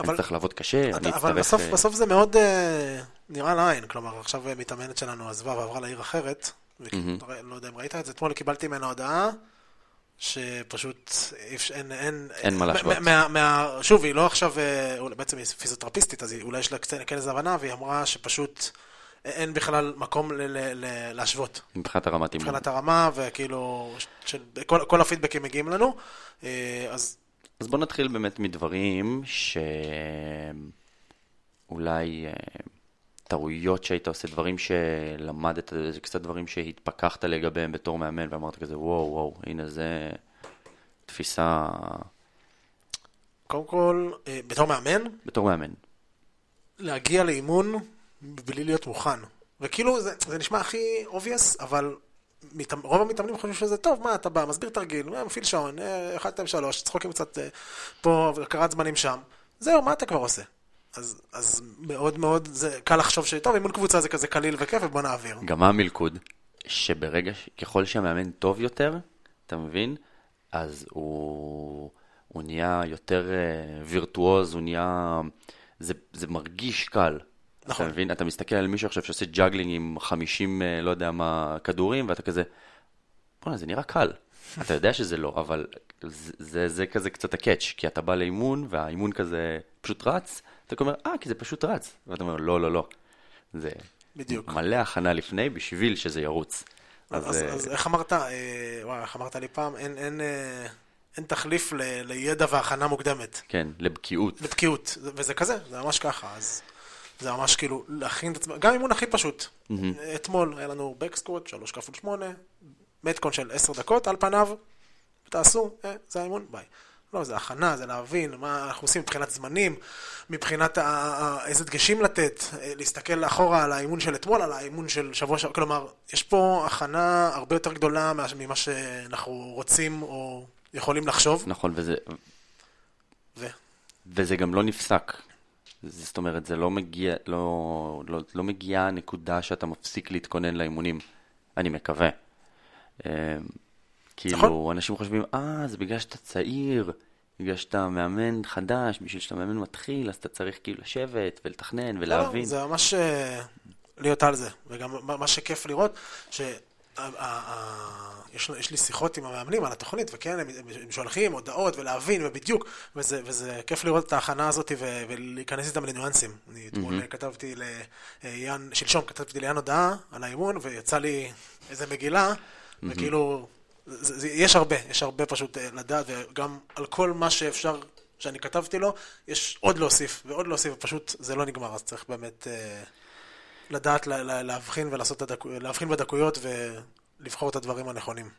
[0.07, 1.15] אבל- צריך לעבוד קשה, אני אתה- אצטרך...
[1.15, 5.57] אבל בסוף, אה, בסוף זה מאוד אה, נראה לעין, כלומר עכשיו אה, מתאמנת שלנו עזבה
[5.57, 6.51] ועברה לעיר אחרת,
[7.43, 9.29] לא יודע אם ראית את זה, אתמול קיבלתי ממנה הודעה
[10.17, 11.11] שפשוט
[11.73, 12.97] אין, אין, אין מה להשוות.
[12.97, 16.77] מה- מה- מה- שוב, היא לא עכשיו, אה, בעצם היא פיזיותרפיסטית, אז אולי יש לה
[16.77, 18.69] קצת כן איזה הבנה, והיא אמרה שפשוט
[19.25, 21.61] אין בכלל מקום ל- ל- ל- להשוות.
[21.75, 22.47] מבחינת הרמת אימון.
[22.47, 23.93] מבחינת הרמה, וכאילו,
[24.25, 25.95] של, כל, כל הפידבקים מגיעים לנו,
[26.43, 27.17] אה, אז
[27.59, 29.21] אז בוא נתחיל באמת מדברים
[31.69, 32.25] שאולי
[33.27, 39.11] טעויות שהיית עושה, דברים שלמדת, זה קצת דברים שהתפכחת לגביהם בתור מאמן ואמרת כזה וואו
[39.11, 40.09] וואו, הנה זה
[41.05, 41.67] תפיסה
[43.47, 45.71] קודם כל, אה, בתור מאמן, בתור מאמן.
[46.79, 47.75] להגיע לאימון
[48.21, 49.19] בלי להיות מוכן.
[49.61, 51.95] וכאילו, זה, זה נשמע הכי obvious, אבל
[52.83, 56.31] רוב המתאמנים חושבים שזה טוב, מה, אתה בא, מסביר תרגיל, אה, מפעיל שעון, אה, אחד,
[56.31, 57.47] שתיים, שלוש, צחוקים קצת אה,
[58.01, 59.19] פה, הקרת זמנים שם.
[59.59, 60.41] זהו, מה אתה כבר עושה?
[60.97, 65.01] אז, אז מאוד מאוד, זה קל לחשוב שטוב, אימון קבוצה זה כזה קליל וכיף, ובוא
[65.01, 65.37] נעביר.
[65.45, 66.19] גם מה המלכוד?
[66.67, 67.31] שברגע,
[67.61, 68.97] ככל שהמאמן טוב יותר,
[69.47, 69.95] אתה מבין?
[70.51, 71.91] אז הוא,
[72.27, 75.21] הוא נהיה יותר אה, וירטואוז, הוא נהיה...
[75.79, 77.19] זה, זה מרגיש קל.
[77.65, 77.85] נכון.
[77.85, 78.11] אתה מבין?
[78.11, 82.21] אתה מסתכל על מישהו עכשיו שעושה juggling עם 50, אה, לא יודע מה, כדורים, ואתה
[82.21, 82.43] כזה,
[83.43, 84.11] בוא'נה, זה נראה קל.
[84.61, 85.67] אתה יודע שזה לא, אבל
[86.01, 90.41] זה, זה, זה כזה קצת ה catch, כי אתה בא לאימון, והאימון כזה פשוט רץ,
[90.67, 91.93] אתה אומר, אה, כי זה פשוט רץ.
[92.07, 92.87] ואתה אומר, לא, לא, לא.
[93.53, 93.69] זה
[94.15, 94.49] בדיוק.
[94.49, 96.63] מלא הכנה לפני בשביל שזה ירוץ.
[97.09, 100.65] אז, אז, אה, אז איך אמרת, אה, וואי, איך אמרת לי פעם, אין, אין, אה,
[101.17, 103.41] אין תחליף ל, לידע והכנה מוקדמת.
[103.47, 104.41] כן, לבקיאות.
[104.41, 106.61] לבקיאות, וזה כזה, זה ממש ככה, אז
[107.19, 109.45] זה ממש כאילו להכין את עצמם, גם אימון הכי פשוט.
[110.15, 112.31] אתמול היה לנו בקסקוט, שלוש כפול שמונה,
[113.03, 114.49] מתקון של עשר דקות, על פניו,
[115.29, 116.65] תעשו, אה, זה האימון, ביי.
[117.15, 119.75] לא, זה הכנה, זה להבין מה אנחנו עושים מבחינת זמנים,
[120.29, 125.13] מבחינת ה- איזה דגשים לתת, אה, להסתכל אחורה על האימון של אתמול, על האימון של
[125.13, 131.07] שבוע שעבר, כלומר, יש פה הכנה הרבה יותר גדולה מה- ממה שאנחנו רוצים או יכולים
[131.07, 131.43] לחשוב.
[131.47, 131.95] נכון, וזה,
[133.37, 133.47] ו...
[134.07, 135.13] וזה גם לא נפסק.
[135.83, 140.99] זאת אומרת, זה לא מגיע, לא, לא, לא מגיעה הנקודה שאתה מפסיק להתכונן לאימונים.
[141.57, 142.09] אני מקווה.
[143.05, 143.11] אה,
[144.17, 144.75] כאילו, נכון.
[144.77, 146.91] אנשים חושבים, אה, זה בגלל שאתה צעיר,
[147.39, 152.01] בגלל שאתה מאמן חדש, בשביל שאתה מאמן מתחיל, אז אתה צריך כאילו לשבת ולתכנן לא,
[152.01, 152.41] ולהבין.
[152.41, 153.41] לא, זה ממש אה,
[153.97, 154.49] להיות על זה.
[154.67, 155.93] וגם מה שכיף לראות,
[156.31, 156.41] ש...
[156.97, 160.47] ה- ה- ה- יש, יש לי שיחות עם המאמנים על התוכנית, וכן, הם,
[160.81, 162.65] הם שולחים הודעות ולהבין, ובדיוק,
[162.95, 166.31] וזה, וזה כיף לראות את ההכנה הזאת ו, ולהיכנס איתם לניואנסים.
[166.51, 167.07] אני אתמול mm-hmm.
[167.07, 167.55] כתבתי
[168.23, 171.31] ליאן, שלשום כתבתי ליאן הודעה על האימון, ויצא לי
[171.69, 172.85] איזה מגילה, mm-hmm.
[172.89, 173.47] וכאילו,
[173.85, 177.79] זה, זה, יש הרבה, יש הרבה פשוט אה, לדעת, וגם על כל מה שאפשר,
[178.19, 178.93] שאני כתבתי לו,
[179.27, 182.83] יש עוד להוסיף, ועוד להוסיף, ופשוט זה לא נגמר, אז צריך באמת אה,
[183.69, 188.29] לדעת לה, לה, להבחין הדקו, להבחין בדקויות ולבחור את הדברים הנכונים.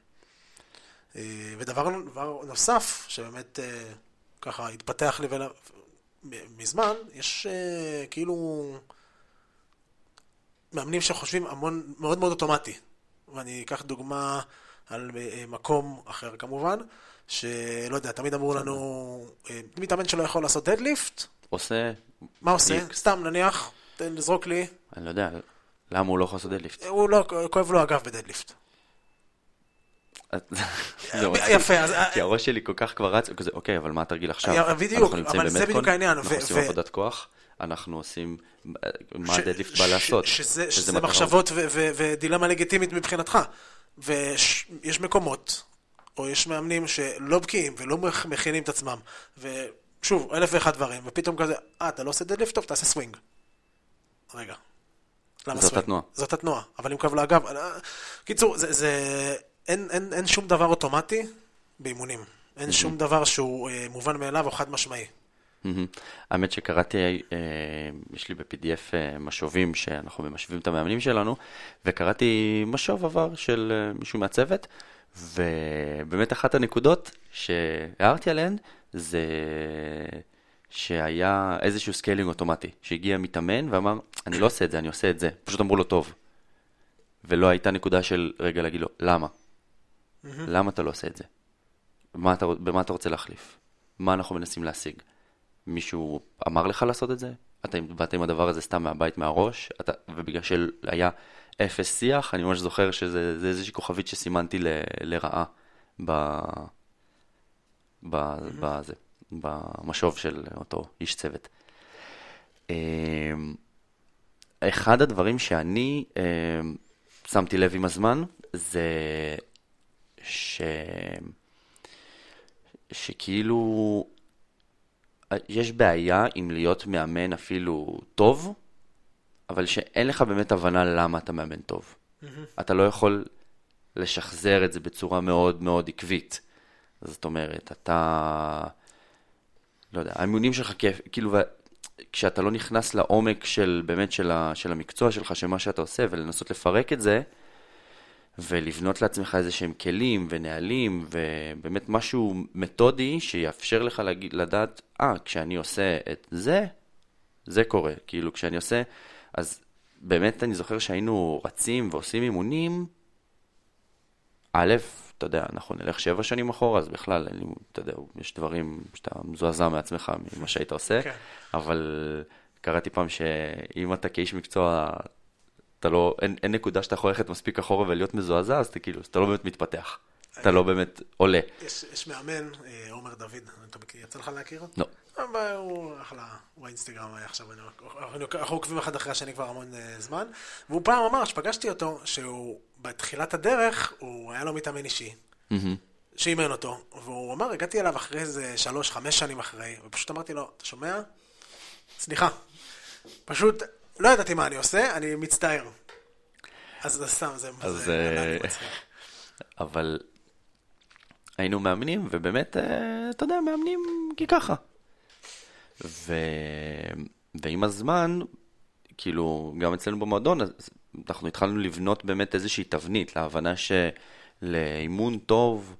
[1.17, 3.93] אה, ודבר דבר נוסף, שבאמת אה,
[4.41, 5.49] ככה התפתח לי ולה,
[6.57, 8.79] מזמן, יש אה, כאילו
[10.73, 12.79] מאמנים שחושבים המון, מאוד מאוד אוטומטי.
[13.35, 14.41] ואני אקח דוגמה
[14.91, 16.79] על אה, מקום אחר כמובן,
[17.29, 21.93] שלא יודע, תמיד אמרו לנו, אה, מתאמן שלא יכול לעשות דדליפט, עושה,
[22.43, 22.79] מה עושה?
[22.91, 22.95] X.
[22.95, 24.67] סתם נניח, תן לזרוק לי,
[24.97, 25.31] אני לא יודע,
[25.91, 26.85] למה הוא לא יכול לעשות דדליפט?
[26.85, 28.53] הוא לא, כואב לו הגב בדדליפט.
[31.49, 31.93] יפה, אז...
[32.13, 34.77] כי הראש שלי כל כך כבר רץ, כזה, אוקיי, אבל מה התרגיל עכשיו?
[34.79, 37.29] בדיוק, אבל זה בדיוק העניין, אנחנו עושים עבודת כוח,
[37.61, 38.37] אנחנו עושים,
[39.15, 40.27] מה ה deadlift בא לעשות?
[40.27, 41.01] שזה?
[41.01, 41.53] מחשבות
[41.97, 43.39] ודילמה לגיטימית מבחינתך.
[43.99, 44.67] ויש
[45.01, 45.63] מקומות,
[46.17, 48.99] או יש מאמנים שלא בקיאים ולא מכ- מכינים את עצמם,
[49.39, 53.17] ושוב, אלף ואחד דברים, ופתאום כזה, אה, אתה לא עושה deadlift טוב, תעשה סווינג.
[54.35, 54.55] רגע.
[55.47, 55.83] למה זאת סווינג?
[55.85, 56.03] התנועה.
[56.15, 57.47] זאת התנועה, אבל עם קלה לגב.
[57.47, 57.71] אה,
[58.25, 58.91] קיצור, זה, זה,
[59.69, 61.23] אין, אין, אין שום דבר אוטומטי
[61.81, 62.25] באימונים.
[62.57, 65.07] אין שום דבר שהוא אה, מובן מאליו או חד משמעי.
[66.31, 67.39] האמת שקראתי, אה,
[68.13, 71.37] יש לי ב-PDF אה, משובים שאנחנו ממשבים את המאמנים שלנו,
[71.85, 74.67] וקראתי משוב עבר של אה, מישהו מהצוות,
[75.17, 78.57] ובאמת אחת הנקודות שהערתי עליהן
[78.93, 79.27] זה
[80.71, 85.21] שהיה איזשהו scaling אוטומטי, שהגיע מתאמן ואמר, אני לא עושה את זה, אני עושה את
[85.21, 86.15] זה, פשוט אמרו לו טוב.
[87.25, 89.27] ולא הייתה נקודה של רגע להגיד לו, למה?
[90.25, 91.25] למה אתה לא עושה את זה?
[92.33, 93.59] אתה, במה אתה רוצה להחליף?
[93.99, 94.95] מה אנחנו מנסים להשיג?
[95.67, 97.33] מישהו אמר לך לעשות את זה?
[97.65, 99.71] אתה באת עם הדבר הזה סתם מהבית, מהראש?
[99.81, 101.11] אתה, ובגלל שהיה
[101.63, 104.67] אפס שיח, אני ממש זוכר שזה זה איזושהי כוכבית שסימנתי ל,
[105.01, 105.45] לרעה
[106.05, 106.13] ב,
[108.03, 108.17] ב,
[108.61, 108.93] בזה,
[109.33, 111.49] במשוב של אותו איש צוות.
[112.71, 113.55] אמ,
[114.61, 116.77] אחד הדברים שאני אמ,
[117.27, 118.89] שמתי לב עם הזמן, זה
[120.23, 120.61] ש...
[122.93, 124.07] שכאילו
[125.49, 128.55] יש בעיה עם להיות מאמן אפילו טוב,
[129.51, 131.95] אבל שאין לך באמת הבנה למה אתה מאמן טוב.
[132.61, 133.25] אתה לא יכול
[133.97, 136.41] לשחזר את זה בצורה מאוד מאוד עקבית.
[137.03, 138.67] זאת אומרת, אתה...
[139.93, 141.37] לא יודע, האימונים שלך כיף, כאילו,
[142.13, 146.07] כשאתה לא נכנס לעומק של, באמת, של, ה, של המקצוע שלך, של מה שאתה עושה,
[146.11, 147.23] ולנסות לפרק את זה,
[148.39, 155.19] ולבנות לעצמך איזה שהם כלים ונהלים, ובאמת משהו מתודי שיאפשר לך להגיד, לדעת, אה, ah,
[155.19, 156.67] כשאני עושה את זה,
[157.47, 157.93] זה קורה.
[158.07, 158.83] כאילו, כשאני עושה,
[159.35, 159.61] אז
[160.01, 162.87] באמת אני זוכר שהיינו רצים ועושים אימונים,
[164.53, 164.75] א',
[165.19, 169.11] אתה יודע, אנחנו נלך שבע שנים אחורה, אז בכלל, לי, אתה יודע, יש דברים שאתה
[169.25, 171.13] מזועזע מעצמך ממה שהיית עושה, כן.
[171.55, 172.25] אבל
[172.61, 174.91] קראתי פעם שאם אתה כאיש מקצוע,
[175.87, 179.01] אתה לא, אין, אין נקודה שאתה יכול ללכת מספיק אחורה ולהיות מזועזע, אז אתה כאילו,
[179.01, 179.99] אתה לא באמת מתפתח.
[180.41, 181.41] אתה לא באמת עולה.
[181.63, 183.31] יש, יש מאמן, אה, עומר דוד,
[183.71, 184.63] אתה מכיר- יצא לך להכיר?
[184.77, 184.87] לא.
[185.19, 187.89] אבל הוא אחלה, הוא באינסטגרם היה עכשיו, אנחנו-
[188.35, 190.27] אנחנו עוקבים אחד אחרי השני כבר המון אה, זמן,
[190.71, 195.15] והוא פעם אמר, שפגשתי אותו, שהוא בתחילת הדרך, הוא היה לו מתאמן אישי.
[196.17, 200.51] שאימן אותו, והוא אמר, הגעתי אליו אחרי איזה שלוש, חמש שנים אחרי, ופשוט אמרתי לו,
[200.57, 201.01] אתה שומע?
[201.99, 202.29] סליחה,
[203.25, 203.63] פשוט
[203.99, 205.65] לא ידעתי מה אני עושה, אני מצטער.
[206.83, 208.49] אז זה סתם, זה אז, זה אה.
[209.61, 209.99] אבל
[211.39, 213.81] היינו מאמנים, ובאמת, אה, אתה יודע, מאמנים
[214.17, 214.55] כי ככה.
[215.85, 216.15] ו...
[217.43, 218.21] ועם הזמן,
[218.97, 220.41] כאילו, גם אצלנו במועדון,
[221.09, 225.77] אנחנו התחלנו לבנות באמת איזושהי תבנית להבנה שלאימון טוב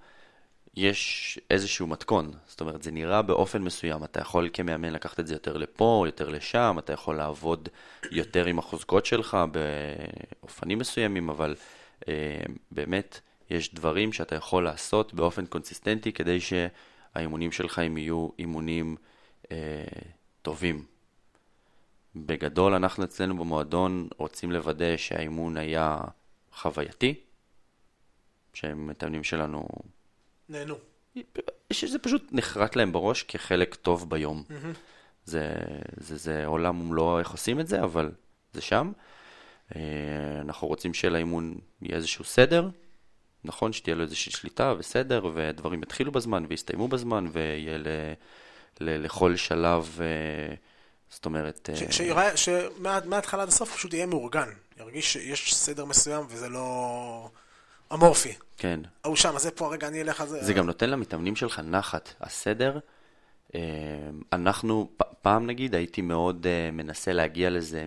[0.77, 2.33] יש איזשהו מתכון.
[2.47, 4.05] זאת אומרת, זה נראה באופן מסוים.
[4.05, 7.69] אתה יכול כמאמן לקחת את זה יותר לפה, יותר לשם, אתה יכול לעבוד
[8.11, 11.55] יותר עם החוזקות שלך באופנים מסוימים, אבל
[12.09, 13.21] אה, באמת
[13.51, 18.97] יש דברים שאתה יכול לעשות באופן קונסיסטנטי כדי שהאימונים שלך הם יהיו אימונים
[19.53, 19.85] אה,
[20.43, 20.85] טובים.
[22.17, 26.01] בגדול, אנחנו אצלנו במועדון רוצים לוודא שהאימון היה
[26.53, 27.15] חווייתי,
[28.55, 29.69] שהמתאמנים שלנו,
[30.49, 30.75] נהנו.
[31.73, 34.45] שזה פשוט נחרט להם בראש כחלק טוב ביום.
[35.25, 35.55] זה,
[35.97, 38.11] זה, זה עולם ומלואו איך עושים את זה, אבל
[38.53, 38.93] זה שם.
[39.77, 39.81] אה,
[40.41, 42.69] אנחנו רוצים שלאימון יהיה איזשהו סדר,
[43.45, 43.73] נכון?
[43.73, 47.87] שתהיה לו איזושהי שליטה וסדר, ודברים יתחילו בזמן ויסתיימו בזמן, ויהיה ל,
[48.81, 50.55] ל, לכל שלב, אה,
[51.11, 51.71] זאת אומרת...
[51.73, 54.49] אה, שמההתחלה עד הסוף פשוט יהיה מאורגן.
[54.79, 57.31] ירגיש שיש סדר מסוים וזה לא
[57.93, 58.35] אמורפי.
[58.57, 58.81] כן.
[59.05, 60.45] ההוא שם, אז זה פה, רגע, אני אלך על זה.
[60.45, 62.15] זה גם נותן למתאמנים שלך נחת.
[62.21, 62.79] הסדר,
[63.55, 63.61] אה,
[64.33, 64.89] אנחנו,
[65.23, 67.85] פעם נגיד, הייתי מאוד אה, מנסה להגיע לזה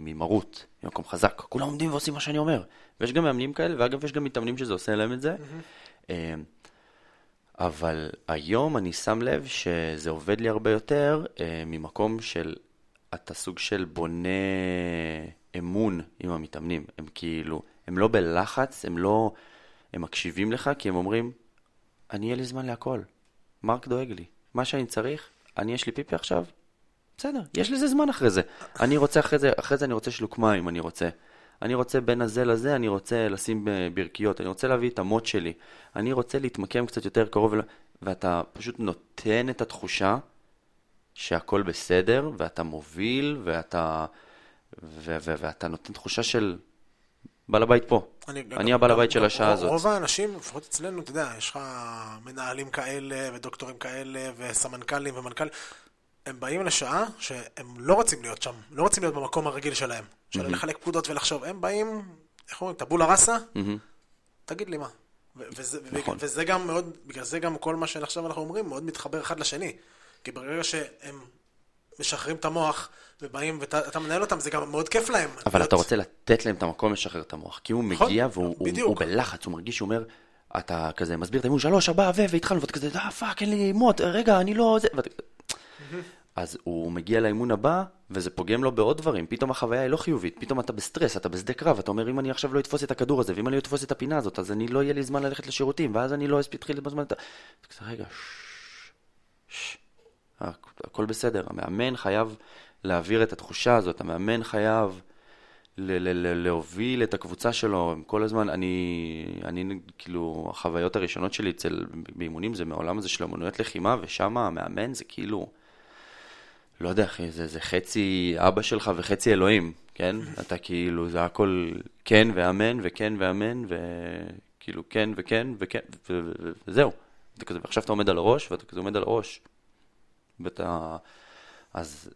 [0.00, 1.42] ממרות, ממקום חזק.
[1.48, 2.62] כולם עומדים ועושים מה שאני אומר.
[3.00, 5.36] ויש גם מאמנים כאלה, ואגב, יש גם מתאמנים שזה עושה להם את זה.
[6.10, 6.34] אה,
[7.58, 11.24] אבל היום אני שם לב שזה עובד לי הרבה יותר
[11.66, 12.54] ממקום של,
[13.14, 14.28] אתה סוג של בונה
[15.58, 16.84] אמון עם המתאמנים.
[16.98, 19.32] הם כאילו, הם לא בלחץ, הם לא...
[19.92, 21.32] הם מקשיבים לך כי הם אומרים,
[22.12, 23.00] אני אהיה לי זמן להכל.
[23.62, 24.24] מרק דואג לי.
[24.54, 25.28] מה שאני צריך,
[25.58, 26.44] אני יש לי פיפי עכשיו,
[27.16, 28.42] בסדר, יש לזה זמן אחרי זה.
[28.80, 31.08] אני רוצה אחרי זה, אחרי זה אני רוצה שלוק מים, אני רוצה.
[31.62, 35.52] אני רוצה בין הזה לזה, אני רוצה לשים ברכיות, אני רוצה להביא את המוט שלי.
[35.96, 37.54] אני רוצה להתמקם קצת יותר קרוב,
[38.02, 40.18] ואתה פשוט נותן את התחושה
[41.14, 44.06] שהכל בסדר, ואתה מוביל, ואתה,
[44.82, 46.58] ו- ו- ואתה נותן תחושה של
[47.48, 48.06] בעל הבית פה.
[48.28, 49.70] אני, אני הבעל הבית של השעה הזאת.
[49.70, 51.58] רוב האנשים, לפחות אצלנו, אתה יודע, יש לך
[52.24, 55.52] מנהלים כאלה, ודוקטורים כאלה, וסמנכ"לים ומנכ"לים.
[56.26, 60.46] הם באים לשעה שהם לא רוצים להיות שם, לא רוצים להיות במקום הרגיל שלהם, של
[60.46, 61.44] לחלק פקודות ולחשוב.
[61.44, 62.02] הם באים,
[62.50, 63.36] איך אומרים, טבולה ראסה,
[64.44, 64.88] תגיד לי מה.
[65.36, 66.16] וזה, נכון.
[66.20, 69.76] וזה גם מאוד, בגלל זה גם כל מה שעכשיו אנחנו אומרים מאוד מתחבר אחד לשני.
[70.24, 71.20] כי ברגע שהם
[72.00, 72.88] משחררים את המוח
[73.22, 75.30] ובאים ואתה מנהל אותם, זה גם מאוד כיף להם.
[75.46, 75.68] אבל להיות...
[75.68, 77.60] אתה רוצה לתת להם את המקום לשחרר את המוח.
[77.64, 80.04] כי הוא נכון, מגיע והוא הוא, הוא בלחץ, הוא מרגיש, הוא אומר,
[80.58, 83.72] אתה כזה מסביר את האימון, שלוש, ארבע, ו, והתחלנו, ואתה כזה, אה, fuck, אין לי
[83.72, 84.78] מוט, רגע, אני לא...
[84.80, 84.88] זה...
[84.94, 85.22] ואת...
[86.36, 89.26] אז הוא מגיע לאימון הבא, וזה פוגם לו בעוד דברים.
[89.26, 92.30] פתאום החוויה היא לא חיובית, פתאום אתה בסטרס, אתה בשדה קרב, אתה אומר, אם אני
[92.30, 94.68] עכשיו לא אתפוס את הכדור הזה, ואם אני לא אתפוס את הפינה הזאת, אז אני
[94.68, 97.04] לא יהיה לי זמן ללכת לשירותים, ואז אני לא אתחיל בזמן...
[97.82, 98.04] רגע,
[99.48, 99.76] ששש,
[100.84, 101.44] הכל בסדר.
[101.46, 102.36] המאמן חייב
[102.84, 105.00] להעביר את התחושה הזאת, המאמן חייב
[105.78, 108.48] ל- ל- ל- להוביל את הקבוצה שלו כל הזמן.
[108.48, 111.86] אני, אני, כאילו, החוויות הראשונות שלי אצל,
[112.16, 115.48] באימונים זה מעולם הזה של אמנויות לחימה, ושם המאמן זה כאילו...
[116.80, 120.16] לא יודע, אחי, זה, זה חצי אבא שלך וחצי אלוהים, כן?
[120.40, 121.70] אתה כאילו, זה הכל
[122.04, 125.80] כן ואמן וכן ואמן, וכאילו כן וכן וכן,
[126.68, 126.92] וזהו.
[127.36, 129.40] אתה כזה, ועכשיו אתה עומד על הראש, ואתה כזה עומד על הראש.
[130.44, 130.96] ואתה...
[131.74, 132.10] אז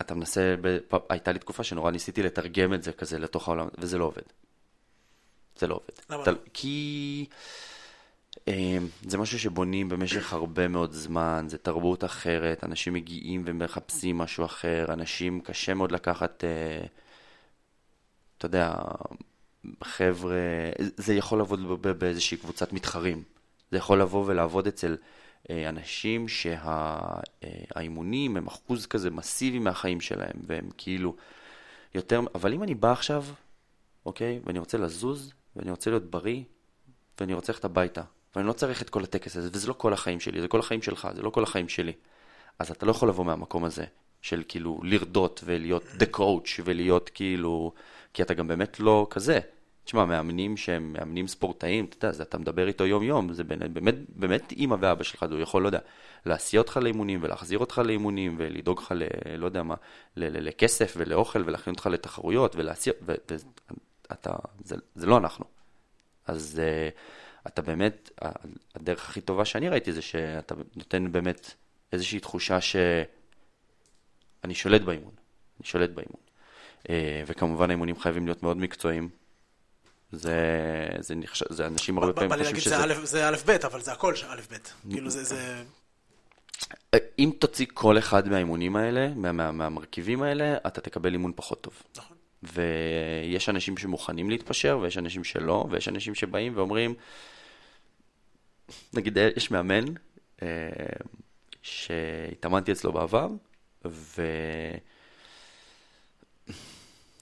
[0.00, 0.78] אתה מנסה, ב...
[1.08, 4.22] הייתה לי תקופה שנורא ניסיתי לתרגם את זה כזה לתוך העולם, וזה לא עובד.
[5.58, 6.00] זה לא עובד.
[6.10, 6.22] למה?
[6.22, 6.30] אתה...
[6.52, 7.26] כי...
[8.48, 14.44] אמ, זה משהו שבונים במשך הרבה מאוד זמן, זה תרבות אחרת, אנשים מגיעים ומחפשים משהו
[14.44, 16.86] אחר, אנשים, קשה מאוד לקחת, אה,
[18.38, 18.74] אתה יודע,
[19.84, 20.36] חבר'ה,
[20.78, 23.22] זה יכול לעבוד באיזושהי קבוצת מתחרים.
[23.70, 24.96] זה יכול לבוא ולעבוד אצל אה,
[25.50, 31.16] אנשים שהאימונים הם אחוז כזה מסיבי מהחיים שלהם, והם כאילו
[31.94, 33.24] יותר, אבל אם אני בא עכשיו,
[34.06, 36.42] אוקיי, ואני רוצה לזוז, ואני רוצה להיות בריא,
[37.20, 38.02] ואני רוצה ללכת הביתה,
[38.36, 40.82] ואני לא צריך את כל הטקס הזה, וזה לא כל החיים שלי, זה כל החיים
[40.82, 41.92] שלך, זה לא כל החיים שלי.
[42.58, 43.84] אז אתה לא יכול לבוא מהמקום הזה,
[44.22, 47.72] של כאילו לרדות ולהיות the coach ולהיות כאילו,
[48.14, 49.40] כי אתה גם באמת לא כזה.
[49.84, 53.70] תשמע, מאמנים שהם מאמנים ספורטאים, אתה יודע, אתה מדבר איתו יום-יום, זה באמת,
[54.08, 55.78] באמת אימא ואבא שלך, הוא יכול, לא יודע,
[56.26, 59.02] להסיע אותך לאימונים ולהחזיר אותך לאימונים ולדאוג לך, ל,
[59.38, 59.74] לא יודע מה,
[60.16, 64.32] ל, ל, לכסף ולאוכל ולהכין אותך לתחרויות ולהסיע, ואתה,
[64.64, 65.44] זה, זה לא אנחנו.
[66.26, 66.60] אז...
[66.60, 66.98] Uh,
[67.46, 68.10] אתה באמת,
[68.74, 71.54] הדרך הכי טובה שאני ראיתי זה שאתה נותן באמת
[71.92, 75.14] איזושהי תחושה שאני שולט באימון,
[75.60, 76.20] אני שולט באימון.
[76.88, 79.08] אה, וכמובן האימונים חייבים להיות מאוד מקצועיים.
[80.14, 80.38] זה,
[80.98, 81.42] זה, נחש...
[81.50, 82.76] זה אנשים הרבה פעמים חושבים שזה...
[83.04, 84.90] זה א' ב', אבל זה הכל א' ב'.
[84.90, 85.62] כאילו זה, זה...
[86.94, 91.60] אה, אם תוציא כל אחד מהאימונים האלה, מה, מה, מהמרכיבים האלה, אתה תקבל אימון פחות
[91.60, 91.82] טוב.
[91.96, 92.16] נכון.
[92.42, 96.94] ויש אנשים שמוכנים להתפשר, ויש אנשים שלא, ויש אנשים שבאים ואומרים,
[98.92, 99.84] נגיד יש מאמן
[100.42, 100.48] אה,
[101.62, 103.28] שהתאמנתי אצלו בעבר,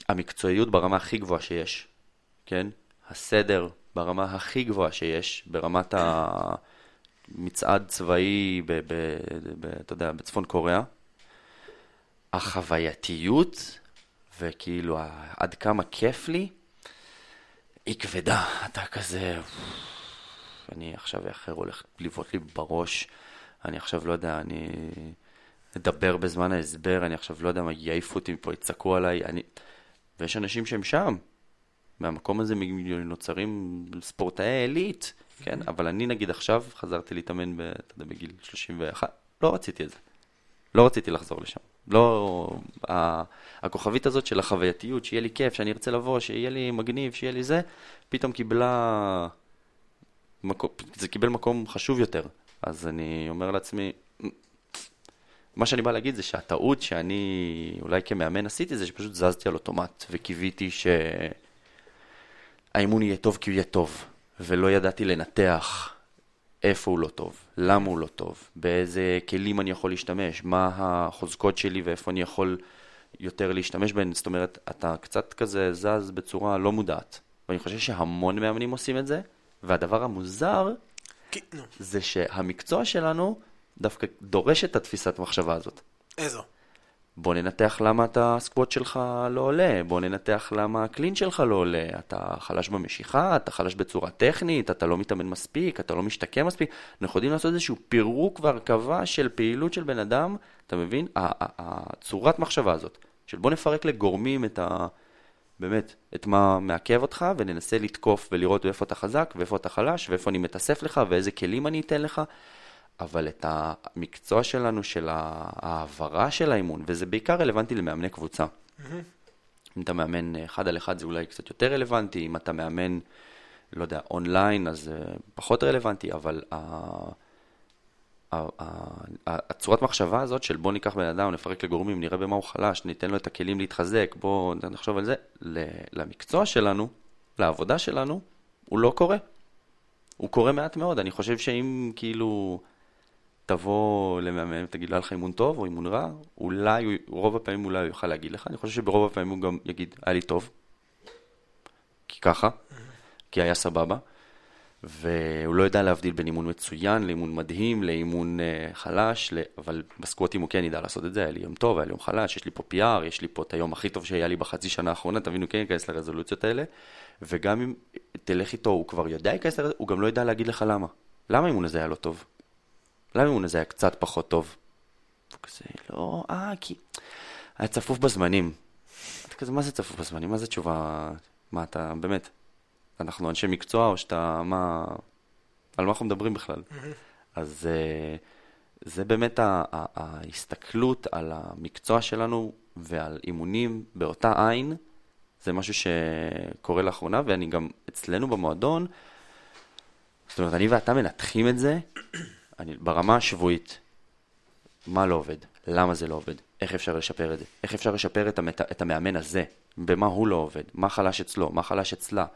[0.08, 1.88] והמקצועיות ברמה הכי גבוהה שיש,
[2.46, 2.66] כן?
[3.12, 5.94] הסדר ברמה הכי גבוהה שיש, ברמת
[7.34, 8.94] המצעד צבאי, ב, ב,
[9.60, 10.82] ב, אתה יודע, בצפון קוריאה.
[12.32, 13.78] החווייתיות,
[14.40, 14.98] וכאילו
[15.36, 16.48] עד כמה כיף לי,
[17.86, 18.44] היא כבדה.
[18.66, 19.40] אתה כזה...
[20.72, 23.08] אני עכשיו אחר הולך לבעוט לי בראש,
[23.64, 24.68] אני עכשיו לא יודע, אני
[25.76, 29.42] אדבר בזמן ההסבר, אני עכשיו לא יודע מה, יעיפו אותי מפה, יצעקו עליי, אני...
[30.20, 31.16] ויש אנשים שהם שם.
[32.02, 32.54] מהמקום הזה
[33.04, 35.58] נוצרים ספורטאי עילית, כן?
[35.68, 39.10] אבל אני נגיד עכשיו חזרתי להתאמן, ב, אתה יודע, בגיל 31,
[39.42, 39.96] לא רציתי את זה.
[40.74, 41.60] לא רציתי לחזור לשם.
[41.88, 42.48] לא...
[43.62, 47.42] הכוכבית הזאת של החווייתיות, שיהיה לי כיף, שאני ארצה לבוא, שיהיה לי מגניב, שיהיה לי
[47.42, 47.60] זה,
[48.08, 49.28] פתאום קיבלה
[50.44, 52.22] מקום, זה קיבל מקום חשוב יותר.
[52.62, 53.92] אז אני אומר לעצמי,
[55.56, 60.04] מה שאני בא להגיד זה שהטעות שאני אולי כמאמן עשיתי זה שפשוט זזתי על אוטומט
[60.10, 60.70] וקיוויתי
[62.72, 64.04] שהאימון יהיה טוב כי הוא יהיה טוב,
[64.40, 65.94] ולא ידעתי לנתח
[66.62, 71.58] איפה הוא לא טוב, למה הוא לא טוב, באיזה כלים אני יכול להשתמש, מה החוזקות
[71.58, 72.58] שלי ואיפה אני יכול
[73.20, 77.20] יותר להשתמש בהן, זאת אומרת, אתה קצת כזה זז בצורה לא מודעת.
[77.48, 79.20] ואני חושב שהמון מאמנים עושים את זה,
[79.62, 80.72] והדבר המוזר
[81.78, 83.40] זה שהמקצוע שלנו
[83.78, 85.80] דווקא דורש את התפיסת מחשבה הזאת.
[86.18, 86.42] איזו?
[87.16, 89.00] בוא ננתח למה אתה הסקווט שלך
[89.30, 94.10] לא עולה, בוא ננתח למה הקלין שלך לא עולה, אתה חלש במשיכה, אתה חלש בצורה
[94.10, 96.70] טכנית, אתה לא מתאמן מספיק, אתה לא משתקם מספיק.
[97.02, 100.36] אנחנו יודעים לעשות איזשהו פירוק והרכבה של פעילות של בן אדם,
[100.66, 101.06] אתה מבין?
[101.16, 104.86] הצורת מחשבה הזאת, של בוא נפרק לגורמים את ה...
[105.60, 110.30] באמת, את מה מעכב אותך, וננסה לתקוף ולראות איפה אתה חזק ואיפה אתה חלש, ואיפה
[110.30, 112.22] אני מתאסף לך, ואיזה כלים אני אתן לך.
[113.00, 118.46] אבל את המקצוע שלנו, של ההעברה של האימון, וזה בעיקר רלוונטי למאמני קבוצה.
[119.76, 122.98] אם אתה מאמן אחד על אחד זה אולי קצת יותר רלוונטי, אם אתה מאמן,
[123.72, 125.00] לא יודע, אונליין אז זה
[125.34, 127.10] פחות רלוונטי, אבל ה-
[129.26, 133.10] הצורת מחשבה הזאת של בוא ניקח בן אדם, נפרק לגורמים, נראה במה הוא חלש, ניתן
[133.10, 135.14] לו את הכלים להתחזק, בוא נחשוב על זה,
[135.92, 136.88] למקצוע שלנו,
[137.38, 138.20] לעבודה שלנו,
[138.68, 139.16] הוא לא קורה.
[140.16, 142.60] הוא קורה מעט מאוד, אני חושב שאם כאילו
[143.46, 147.78] תבוא למאמן ותגיד לו, היה לך אימון טוב או אימון רע, אולי, רוב הפעמים אולי
[147.78, 150.50] הוא יוכל להגיד לך, אני חושב שברוב הפעמים הוא גם יגיד, היה לי טוב,
[152.08, 152.48] כי ככה,
[153.30, 153.96] כי היה סבבה,
[154.82, 159.38] והוא לא יודע להבדיל בין אימון מצוין לאימון מדהים, לאימון uh, חלש, ל...
[159.58, 162.00] אבל בסקווטים הוא כן ידע לעשות את זה, היה לי יום טוב, היה לי יום
[162.00, 164.68] חלש, יש לי פה PR, יש לי פה את היום הכי טוב שהיה לי בחצי
[164.68, 166.64] שנה האחרונה, תבינו, כן ייכנס לרזולוציות האלה,
[167.22, 167.74] וגם אם
[168.24, 170.86] תלך איתו, הוא כבר יודע להיכנס לרזולוציות, הוא גם לא ידע להגיד לך למה.
[171.30, 172.24] למה האימון הזה היה לא טוב?
[173.14, 174.56] למה האימון הזה היה קצת פחות טוב?
[175.32, 176.74] הוא כזה, לא, אה, כי
[177.58, 178.52] היה צפוף בזמנים.
[179.26, 180.30] אתה כזה, מה זה צפוף בזמנים?
[180.30, 181.10] מה זה תשובה?
[181.52, 182.28] מה אתה, באמת,
[183.00, 184.84] אנחנו אנשי מקצוע או שאתה, מה,
[185.76, 186.62] על מה אנחנו מדברים בכלל?
[187.36, 188.16] אז אה,
[188.84, 189.40] זה באמת
[189.94, 194.76] ההסתכלות על המקצוע שלנו ועל אימונים באותה עין,
[195.44, 198.86] זה משהו שקורה לאחרונה, ואני גם, אצלנו במועדון,
[200.28, 201.78] זאת אומרת, אני ואתה מנתחים את זה
[202.62, 203.78] אני, ברמה השבועית.
[204.86, 205.36] מה לא עובד?
[205.66, 206.34] למה זה לא עובד?
[206.60, 207.44] איך אפשר לשפר את זה?
[207.62, 208.60] איך אפשר לשפר את, המת...
[208.60, 209.44] את המאמן הזה?
[209.78, 210.62] במה הוא לא עובד?
[210.74, 211.50] מה חלש אצלו?
[211.52, 212.26] מה חלש אצלה?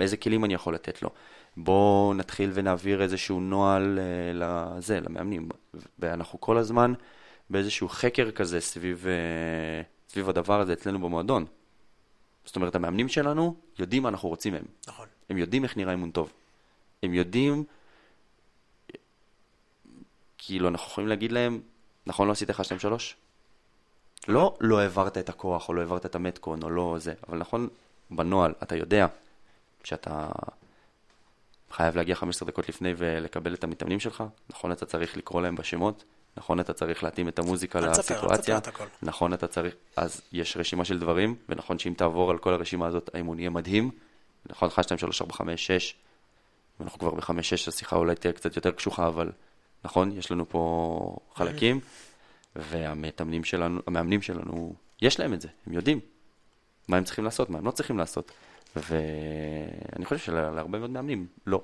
[0.00, 1.10] איזה כלים אני יכול לתת לו?
[1.56, 5.48] בואו נתחיל ונעביר איזשהו נוהל אה, לזה, למאמנים.
[5.98, 6.92] ואנחנו כל הזמן
[7.50, 11.44] באיזשהו חקר כזה סביב, אה, סביב הדבר הזה אצלנו במועדון.
[12.44, 14.64] זאת אומרת, המאמנים שלנו יודעים מה אנחנו רוצים מהם.
[14.88, 15.06] נכון.
[15.30, 16.32] הם יודעים איך נראה אימון טוב.
[17.02, 17.64] הם יודעים,
[20.46, 21.60] כאילו, אנחנו יכולים להגיד להם,
[22.06, 23.16] נכון, לא עשית 1, 2, 3?
[24.28, 27.68] לא, לא העברת את הכוח, או לא העברת את המטקון, או לא זה, אבל נכון,
[28.10, 29.06] בנוהל, אתה יודע
[29.84, 30.28] שאתה
[31.70, 36.04] חייב להגיע 15 דקות לפני ולקבל את המתאמנים שלך, נכון, אתה צריך לקרוא להם בשמות,
[36.36, 38.84] נכון, אתה צריך להתאים את המוזיקה אל תספר, אל לסיטואציה, תספר.
[39.02, 43.10] נכון, אתה צריך, אז יש רשימה של דברים, ונכון שאם תעבור על כל הרשימה הזאת,
[43.14, 43.90] האימון יהיה מדהים,
[44.46, 45.94] נכון, 1, 2, 3, 4, 5, 6,
[46.80, 49.32] ואנחנו כבר ב-5, 6, השיחה אולי תהיה קצת יותר קשוחה, אבל
[49.84, 51.80] נכון, יש לנו פה חלקים,
[52.56, 56.00] והמתאמנים שלנו, המאמנים שלנו, יש להם את זה, הם יודעים
[56.88, 58.32] מה הם צריכים לעשות, מה הם לא צריכים לעשות,
[58.76, 61.62] ואני חושב שלהרבה מאוד מאמנים, לא.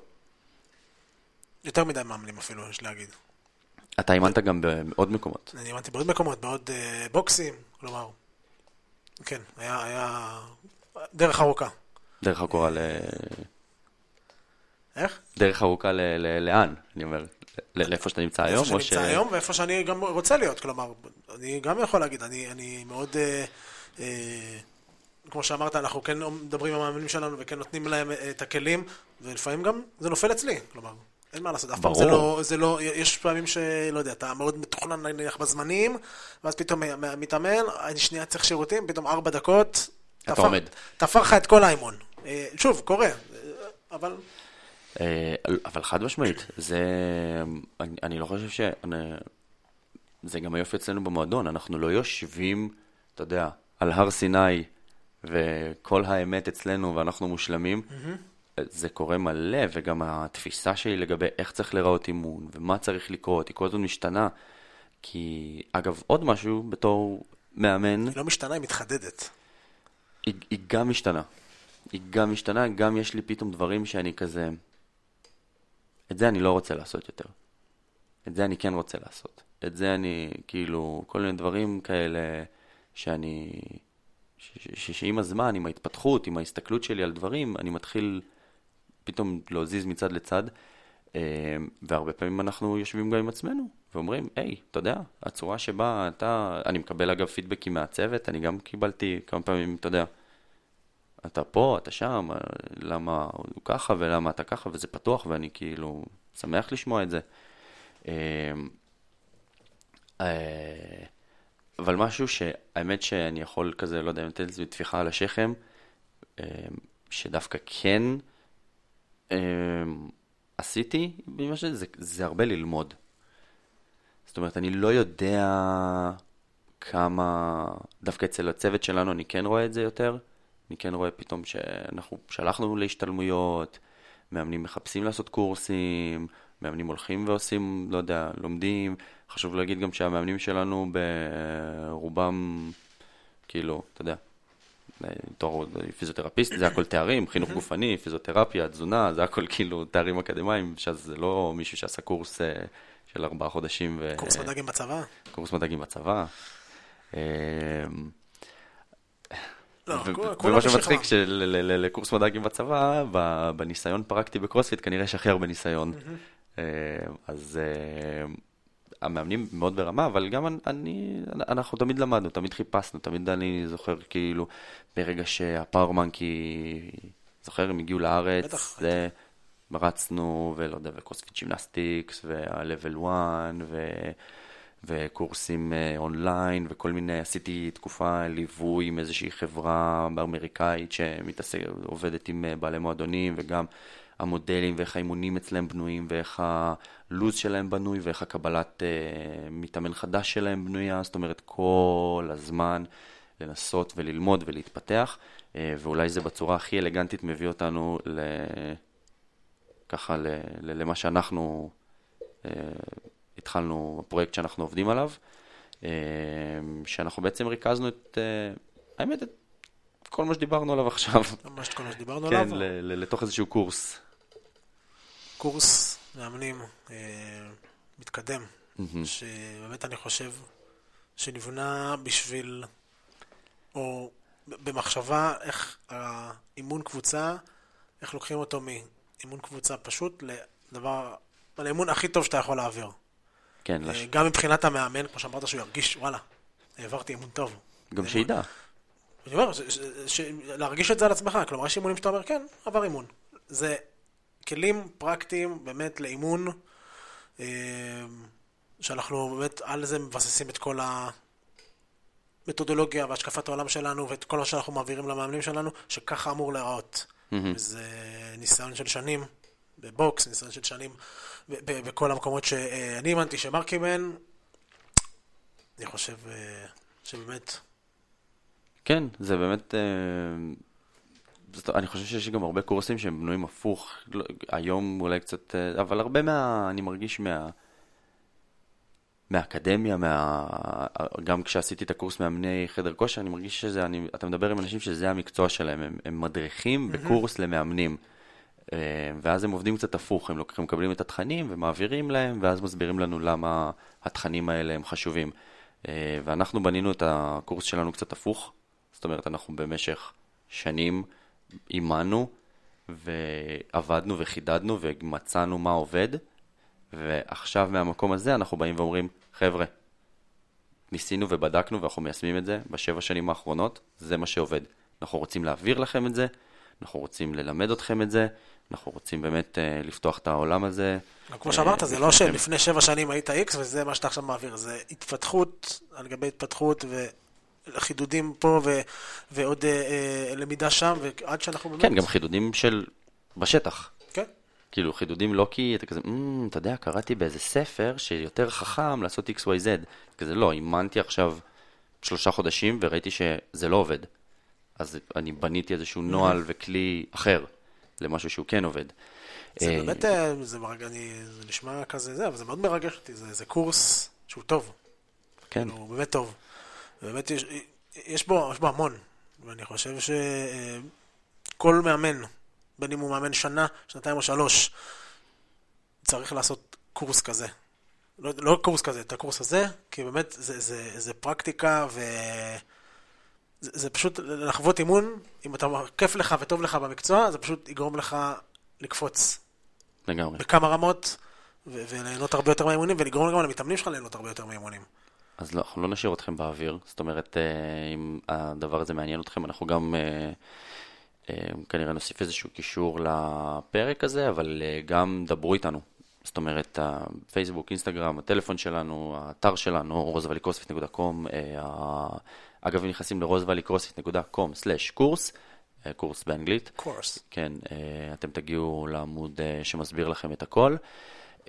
[1.63, 3.09] יותר מדי מאמנים אפילו, יש להגיד.
[3.99, 5.55] אתה אימנת גם בעוד מקומות.
[5.57, 8.09] אני אימנתי בעוד מקומות, בעוד אה, בוקסים, כלומר,
[9.25, 10.39] כן, היה, היה
[11.13, 11.69] דרך ארוכה.
[12.23, 12.77] דרך ארוכה ל...
[14.95, 15.19] איך?
[15.37, 16.01] דרך ארוכה ל...
[16.01, 16.39] ל...
[16.39, 17.25] לאן, אני אומר,
[17.75, 20.91] לאיפה שאתה נמצא היום, איפה שאני נמצא היום ואיפה שאני גם רוצה להיות, כלומר,
[21.35, 23.45] אני גם יכול להגיד, אני, מאוד, אה,
[23.99, 24.05] אה,
[25.31, 28.83] כמו שאמרת, אנחנו כן מדברים עם המאמנים שלנו וכן נותנים להם אה, את הכלים,
[29.21, 30.93] ולפעמים גם זה נופל אצלי, כלומר,
[31.33, 32.05] אין מה לעשות, אף פעם זה.
[32.05, 35.97] לא, זה לא, יש פעמים שלא יודע, אתה מאוד מתוכנן נניח בזמנים,
[36.43, 36.81] ואז פתאום
[37.17, 39.89] מתאמן, אני שנייה צריך שירותים, פתאום ארבע דקות,
[40.23, 40.63] אתה תפר- עומד.
[40.97, 41.97] תפר לך את כל האימון.
[42.55, 43.09] שוב, קורה,
[43.91, 44.15] אבל
[45.65, 46.83] אבל חד משמעית, זה,
[47.79, 48.61] אני, אני לא חושב ש...
[50.23, 52.69] זה גם היופי אצלנו במועדון, אנחנו לא יושבים,
[53.15, 54.63] אתה יודע, על הר סיני
[55.23, 57.81] וכל האמת אצלנו ואנחנו מושלמים.
[58.57, 63.55] זה קורה מלא, וגם התפיסה שלי לגבי איך צריך להיראות אימון ומה צריך לקרות, היא
[63.55, 64.27] כל הזמן משתנה.
[65.01, 67.23] כי, אגב, עוד משהו, בתור
[67.55, 69.29] מאמן, היא לא משתנה, היא מתחדדת.
[70.25, 71.21] היא, היא גם משתנה.
[71.91, 74.49] היא גם משתנה, גם יש לי פתאום דברים שאני כזה...
[76.11, 77.25] את זה אני לא רוצה לעשות יותר.
[78.27, 79.43] את זה אני כן רוצה לעשות.
[79.65, 82.43] את זה אני, כאילו, כל מיני דברים כאלה
[82.93, 83.61] שאני...
[84.73, 88.21] שעם הזמן, עם ההתפתחות, עם ההסתכלות שלי על דברים, אני מתחיל
[89.03, 90.43] פתאום להזיז מצד לצד.
[91.15, 96.61] אה, והרבה פעמים אנחנו יושבים גם עם עצמנו ואומרים, היי, אתה יודע, הצורה שבה אתה,
[96.65, 100.05] אני מקבל אגב פידבקים מהצוות, אני גם קיבלתי כמה פעמים, אתה יודע,
[101.25, 102.29] אתה פה, אתה שם,
[102.79, 106.05] למה הוא ככה ולמה אתה ככה, וזה פתוח, ואני כאילו
[106.35, 107.19] שמח לשמוע את זה.
[108.07, 108.13] אה,
[110.21, 111.05] אה,
[111.79, 115.53] אבל משהו שהאמת שאני יכול כזה, לא יודע אם לתת לזה טפיחה על השכם,
[116.39, 116.45] אה,
[117.09, 118.01] שדווקא כן
[120.57, 121.11] עשיתי,
[121.71, 122.93] זה, זה הרבה ללמוד.
[124.25, 125.45] זאת אומרת, אני לא יודע
[126.81, 127.67] כמה,
[128.03, 130.17] דווקא אצל הצוות שלנו אני כן רואה את זה יותר.
[130.69, 133.79] אני כן רואה פתאום שאנחנו שלחנו להשתלמויות,
[134.31, 136.27] מאמנים מחפשים לעשות קורסים,
[136.61, 138.95] מאמנים הולכים ועושים, לא יודע, לומדים.
[139.29, 140.91] חשוב להגיד גם שהמאמנים שלנו
[141.89, 142.71] ברובם,
[143.47, 144.15] כאילו, אתה יודע,
[145.37, 145.65] תואר
[145.97, 151.53] פיזיותרפיסט, זה הכל תארים, חינוך גופני, פיזיותרפיה, תזונה, זה הכל כאילו תארים אקדמיים, שזה לא
[151.55, 152.53] מישהו שעשה קורס אה,
[153.13, 153.97] של ארבעה חודשים.
[153.99, 154.13] ו...
[154.15, 155.03] קורס מדגים בצבא?
[155.31, 156.25] קורס מדגים בצבא.
[159.91, 163.03] אה, לא, ומה שמצחיק, שלקורס מדגים בצבא,
[163.55, 165.93] בניסיון פרקטי בקרוספיט, כנראה יש הכי הרבה ניסיון.
[166.57, 166.63] אה,
[167.27, 167.59] אז
[169.01, 174.47] המאמנים מאוד ברמה, אבל גם אני, אנחנו תמיד למדנו, תמיד חיפשנו, תמיד אני זוכר כאילו,
[174.95, 176.91] ברגע שה Powermonkey,
[177.43, 178.79] זוכר, הם הגיעו לארץ, בטח.
[178.79, 179.07] זה,
[179.73, 183.87] רצנו, ולא יודע, ו CrossFit Gymnastics, וה-level 1, ו...
[184.83, 193.33] וקורסים אונליין, וכל מיני, עשיתי תקופה ליווי עם איזושהי חברה אמריקאית שעובדת עם בעלי מועדונים,
[193.37, 193.65] וגם
[194.19, 200.65] המודלים ואיך האימונים אצלם בנויים ואיך הלו"ז שלהם בנוי ואיך הקבלת אה, מתאמן חדש שלהם
[200.65, 202.83] בנויה, זאת אומרת כל הזמן
[203.41, 205.17] לנסות וללמוד ולהתפתח,
[205.55, 208.19] אה, ואולי זה בצורה הכי אלגנטית מביא אותנו ל...
[209.89, 210.27] ככה ל...
[210.61, 210.81] ל...
[210.81, 211.69] למה שאנחנו
[212.45, 212.51] אה,
[213.39, 215.11] התחלנו, הפרויקט שאנחנו עובדים עליו,
[215.83, 215.89] אה,
[216.85, 218.53] שאנחנו בעצם ריכזנו את, אה,
[218.97, 221.21] האמת, את כל מה שדיברנו עליו עכשיו.
[221.45, 222.49] ממש כל מה שדיברנו כן, עליו?
[222.49, 223.99] כן, לתוך איזשהו קורס.
[225.37, 227.49] קורס מאמנים אה,
[227.99, 228.41] מתקדם.
[229.03, 230.31] שבאמת אני חושב
[231.15, 232.63] שנבנה בשביל,
[233.75, 234.11] או
[234.47, 237.35] במחשבה איך האימון קבוצה,
[238.01, 240.23] איך לוקחים אותו מאימון קבוצה פשוט
[240.71, 241.15] לדבר,
[241.57, 242.89] לאימון הכי טוב שאתה יכול להעביר.
[243.63, 244.05] כן, לש...
[244.09, 246.17] גם מבחינת המאמן, כמו שאמרת, שהוא ירגיש, וואלה,
[246.77, 247.55] העברתי אימון טוב.
[247.93, 248.41] גם שידע.
[249.27, 252.23] אני אומר, ש, ש, ש, להרגיש את זה על עצמך, כלומר, יש אימונים שאתה אומר,
[252.23, 253.05] כן, עבר אימון.
[253.47, 253.75] זה
[254.47, 256.47] כלים פרקטיים באמת לאימון,
[257.39, 257.45] אה,
[258.79, 260.79] שאנחנו באמת על זה מבססים את כל
[262.47, 267.05] המתודולוגיה והשקפת העולם שלנו ואת כל מה שאנחנו מעבירים למאמנים שלנו, שככה אמור להיראות.
[267.09, 267.35] Mm-hmm.
[267.55, 267.83] וזה
[268.37, 269.23] ניסיון של שנים
[269.79, 270.91] בבוקס, ניסיון של שנים
[271.65, 274.11] בכל המקומות שאני האמנתי שמר קיבל.
[275.77, 276.65] אני חושב אה,
[277.03, 277.57] שבאמת...
[278.85, 279.75] כן, זה באמת...
[279.75, 279.79] אה,
[281.53, 285.81] זאת, אני חושב שיש גם הרבה קורסים שהם בנויים הפוך, לא, היום אולי קצת, אה,
[285.81, 286.67] אבל הרבה מה...
[286.69, 287.49] אני מרגיש מה...
[289.29, 290.47] מהאקדמיה, מה...
[291.23, 294.07] גם כשעשיתי את הקורס מאמני חדר כושר, אני מרגיש שזה, אני...
[294.15, 296.97] אתה מדבר עם אנשים שזה המקצוע שלהם, הם, הם מדריכים mm-hmm.
[296.97, 297.97] בקורס למאמנים.
[298.73, 298.77] אה,
[299.21, 303.19] ואז הם עובדים קצת הפוך, הם לוקחים, מקבלים את התכנים ומעבירים להם, ואז מסבירים לנו
[303.19, 303.71] למה
[304.03, 305.31] התכנים האלה הם חשובים.
[305.87, 308.53] אה, ואנחנו בנינו את הקורס שלנו קצת הפוך,
[308.91, 310.13] זאת אומרת, אנחנו במשך
[310.47, 311.03] שנים
[311.69, 312.29] אימנו
[312.89, 316.07] ועבדנו וחידדנו ומצאנו מה עובד,
[316.93, 319.65] ועכשיו מהמקום הזה אנחנו באים ואומרים, חבר'ה,
[320.91, 324.61] ניסינו ובדקנו ואנחנו מיישמים את זה בשבע שנים האחרונות, זה מה שעובד.
[325.01, 326.27] אנחנו רוצים להעביר לכם את זה,
[326.81, 328.27] אנחנו רוצים ללמד אתכם את זה,
[328.71, 330.97] אנחנו רוצים באמת uh, לפתוח את העולם הזה.
[331.39, 334.77] כמו שאמרת, זה לא שלפני שבע שנים היית איקס וזה מה שאתה עכשיו מעביר, זה
[334.91, 336.85] התפתחות על גבי התפתחות,
[337.77, 338.79] חידודים פה ו,
[339.31, 341.81] ועוד אה, אה, למידה שם, ועד שאנחנו באמת...
[341.81, 342.85] כן, גם חידודים של...
[343.37, 343.91] בשטח.
[344.13, 344.23] כן.
[344.71, 346.09] כאילו, חידודים לא כי אתה כזה, mm,
[346.49, 349.85] אתה יודע, קראתי באיזה ספר שיותר חכם לעשות XYZ.
[350.17, 351.37] כזה, לא, אימנתי עכשיו
[352.01, 353.99] שלושה חודשים וראיתי שזה לא עובד.
[354.79, 357.45] אז אני בניתי איזשהו נוהל וכלי אחר
[358.01, 358.85] למשהו שהוא כן עובד.
[359.59, 360.83] זה אה, באמת, אה, זה, מרג...
[360.83, 364.71] אני, זה נשמע כזה זה, אבל זה מאוד מרגש אותי, זה, זה קורס שהוא טוב.
[365.49, 365.69] כן.
[365.69, 366.33] הוא באמת טוב.
[367.01, 367.45] באמת יש,
[367.95, 368.97] יש, בו, יש בו המון,
[369.45, 372.21] ואני חושב שכל מאמן,
[372.79, 374.71] בין אם הוא מאמן שנה, שנתיים או שלוש,
[376.03, 377.47] צריך לעשות קורס כזה.
[378.19, 382.01] לא, לא קורס כזה, את הקורס הזה, כי באמת זה, זה, זה פרקטיקה ו...
[383.61, 387.95] זה, זה פשוט לחוות אימון, אם אתה כיף לך וטוב לך במקצוע, זה פשוט יגרום
[387.95, 388.17] לך
[388.81, 389.39] לקפוץ.
[390.07, 390.37] לגמרי.
[390.37, 391.17] בכמה רמות,
[391.67, 394.81] ו- וליהנות הרבה יותר מהאימונים, ולגרום גם למתאמנים שלך ליהנות הרבה יותר מהאימונים.
[395.37, 399.45] אז לא, אנחנו לא נשאיר אתכם באוויר, זאת אומרת, אה, אם הדבר הזה מעניין אתכם,
[399.45, 400.31] אנחנו גם אה,
[401.29, 405.81] אה, כנראה נוסיף איזשהו קישור לפרק הזה, אבל גם דברו איתנו.
[406.23, 412.07] זאת אומרת, הפייסבוק, אינסטגרם, הטלפון שלנו, האתר שלנו, rosevallycrossfit.com, אה,
[412.61, 415.33] אגב, אם נכנסים ל-rosevallycrossfit.com/קורס,
[415.85, 417.19] אה, קורס באנגלית, קורס.
[417.29, 417.77] כן, אה,
[418.13, 420.75] אתם תגיעו לעמוד אה, שמסביר לכם את הכל.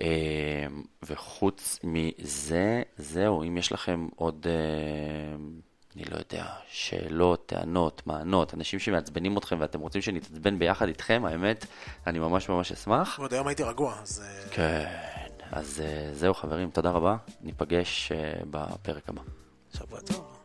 [0.01, 0.65] אה,
[1.03, 5.35] וחוץ מזה, זהו, אם יש לכם עוד, אה,
[5.95, 11.65] אני לא יודע, שאלות, טענות, מענות, אנשים שמעצבנים אתכם ואתם רוצים שנתעצבן ביחד איתכם, האמת,
[12.07, 13.19] אני ממש ממש אשמח.
[13.19, 14.23] עוד היום הייתי רגוע, אז...
[14.25, 14.85] אה, כן,
[15.51, 19.21] אז אה, זהו חברים, תודה רבה, ניפגש אה, בפרק הבא.
[19.77, 20.40] שבוע טוב.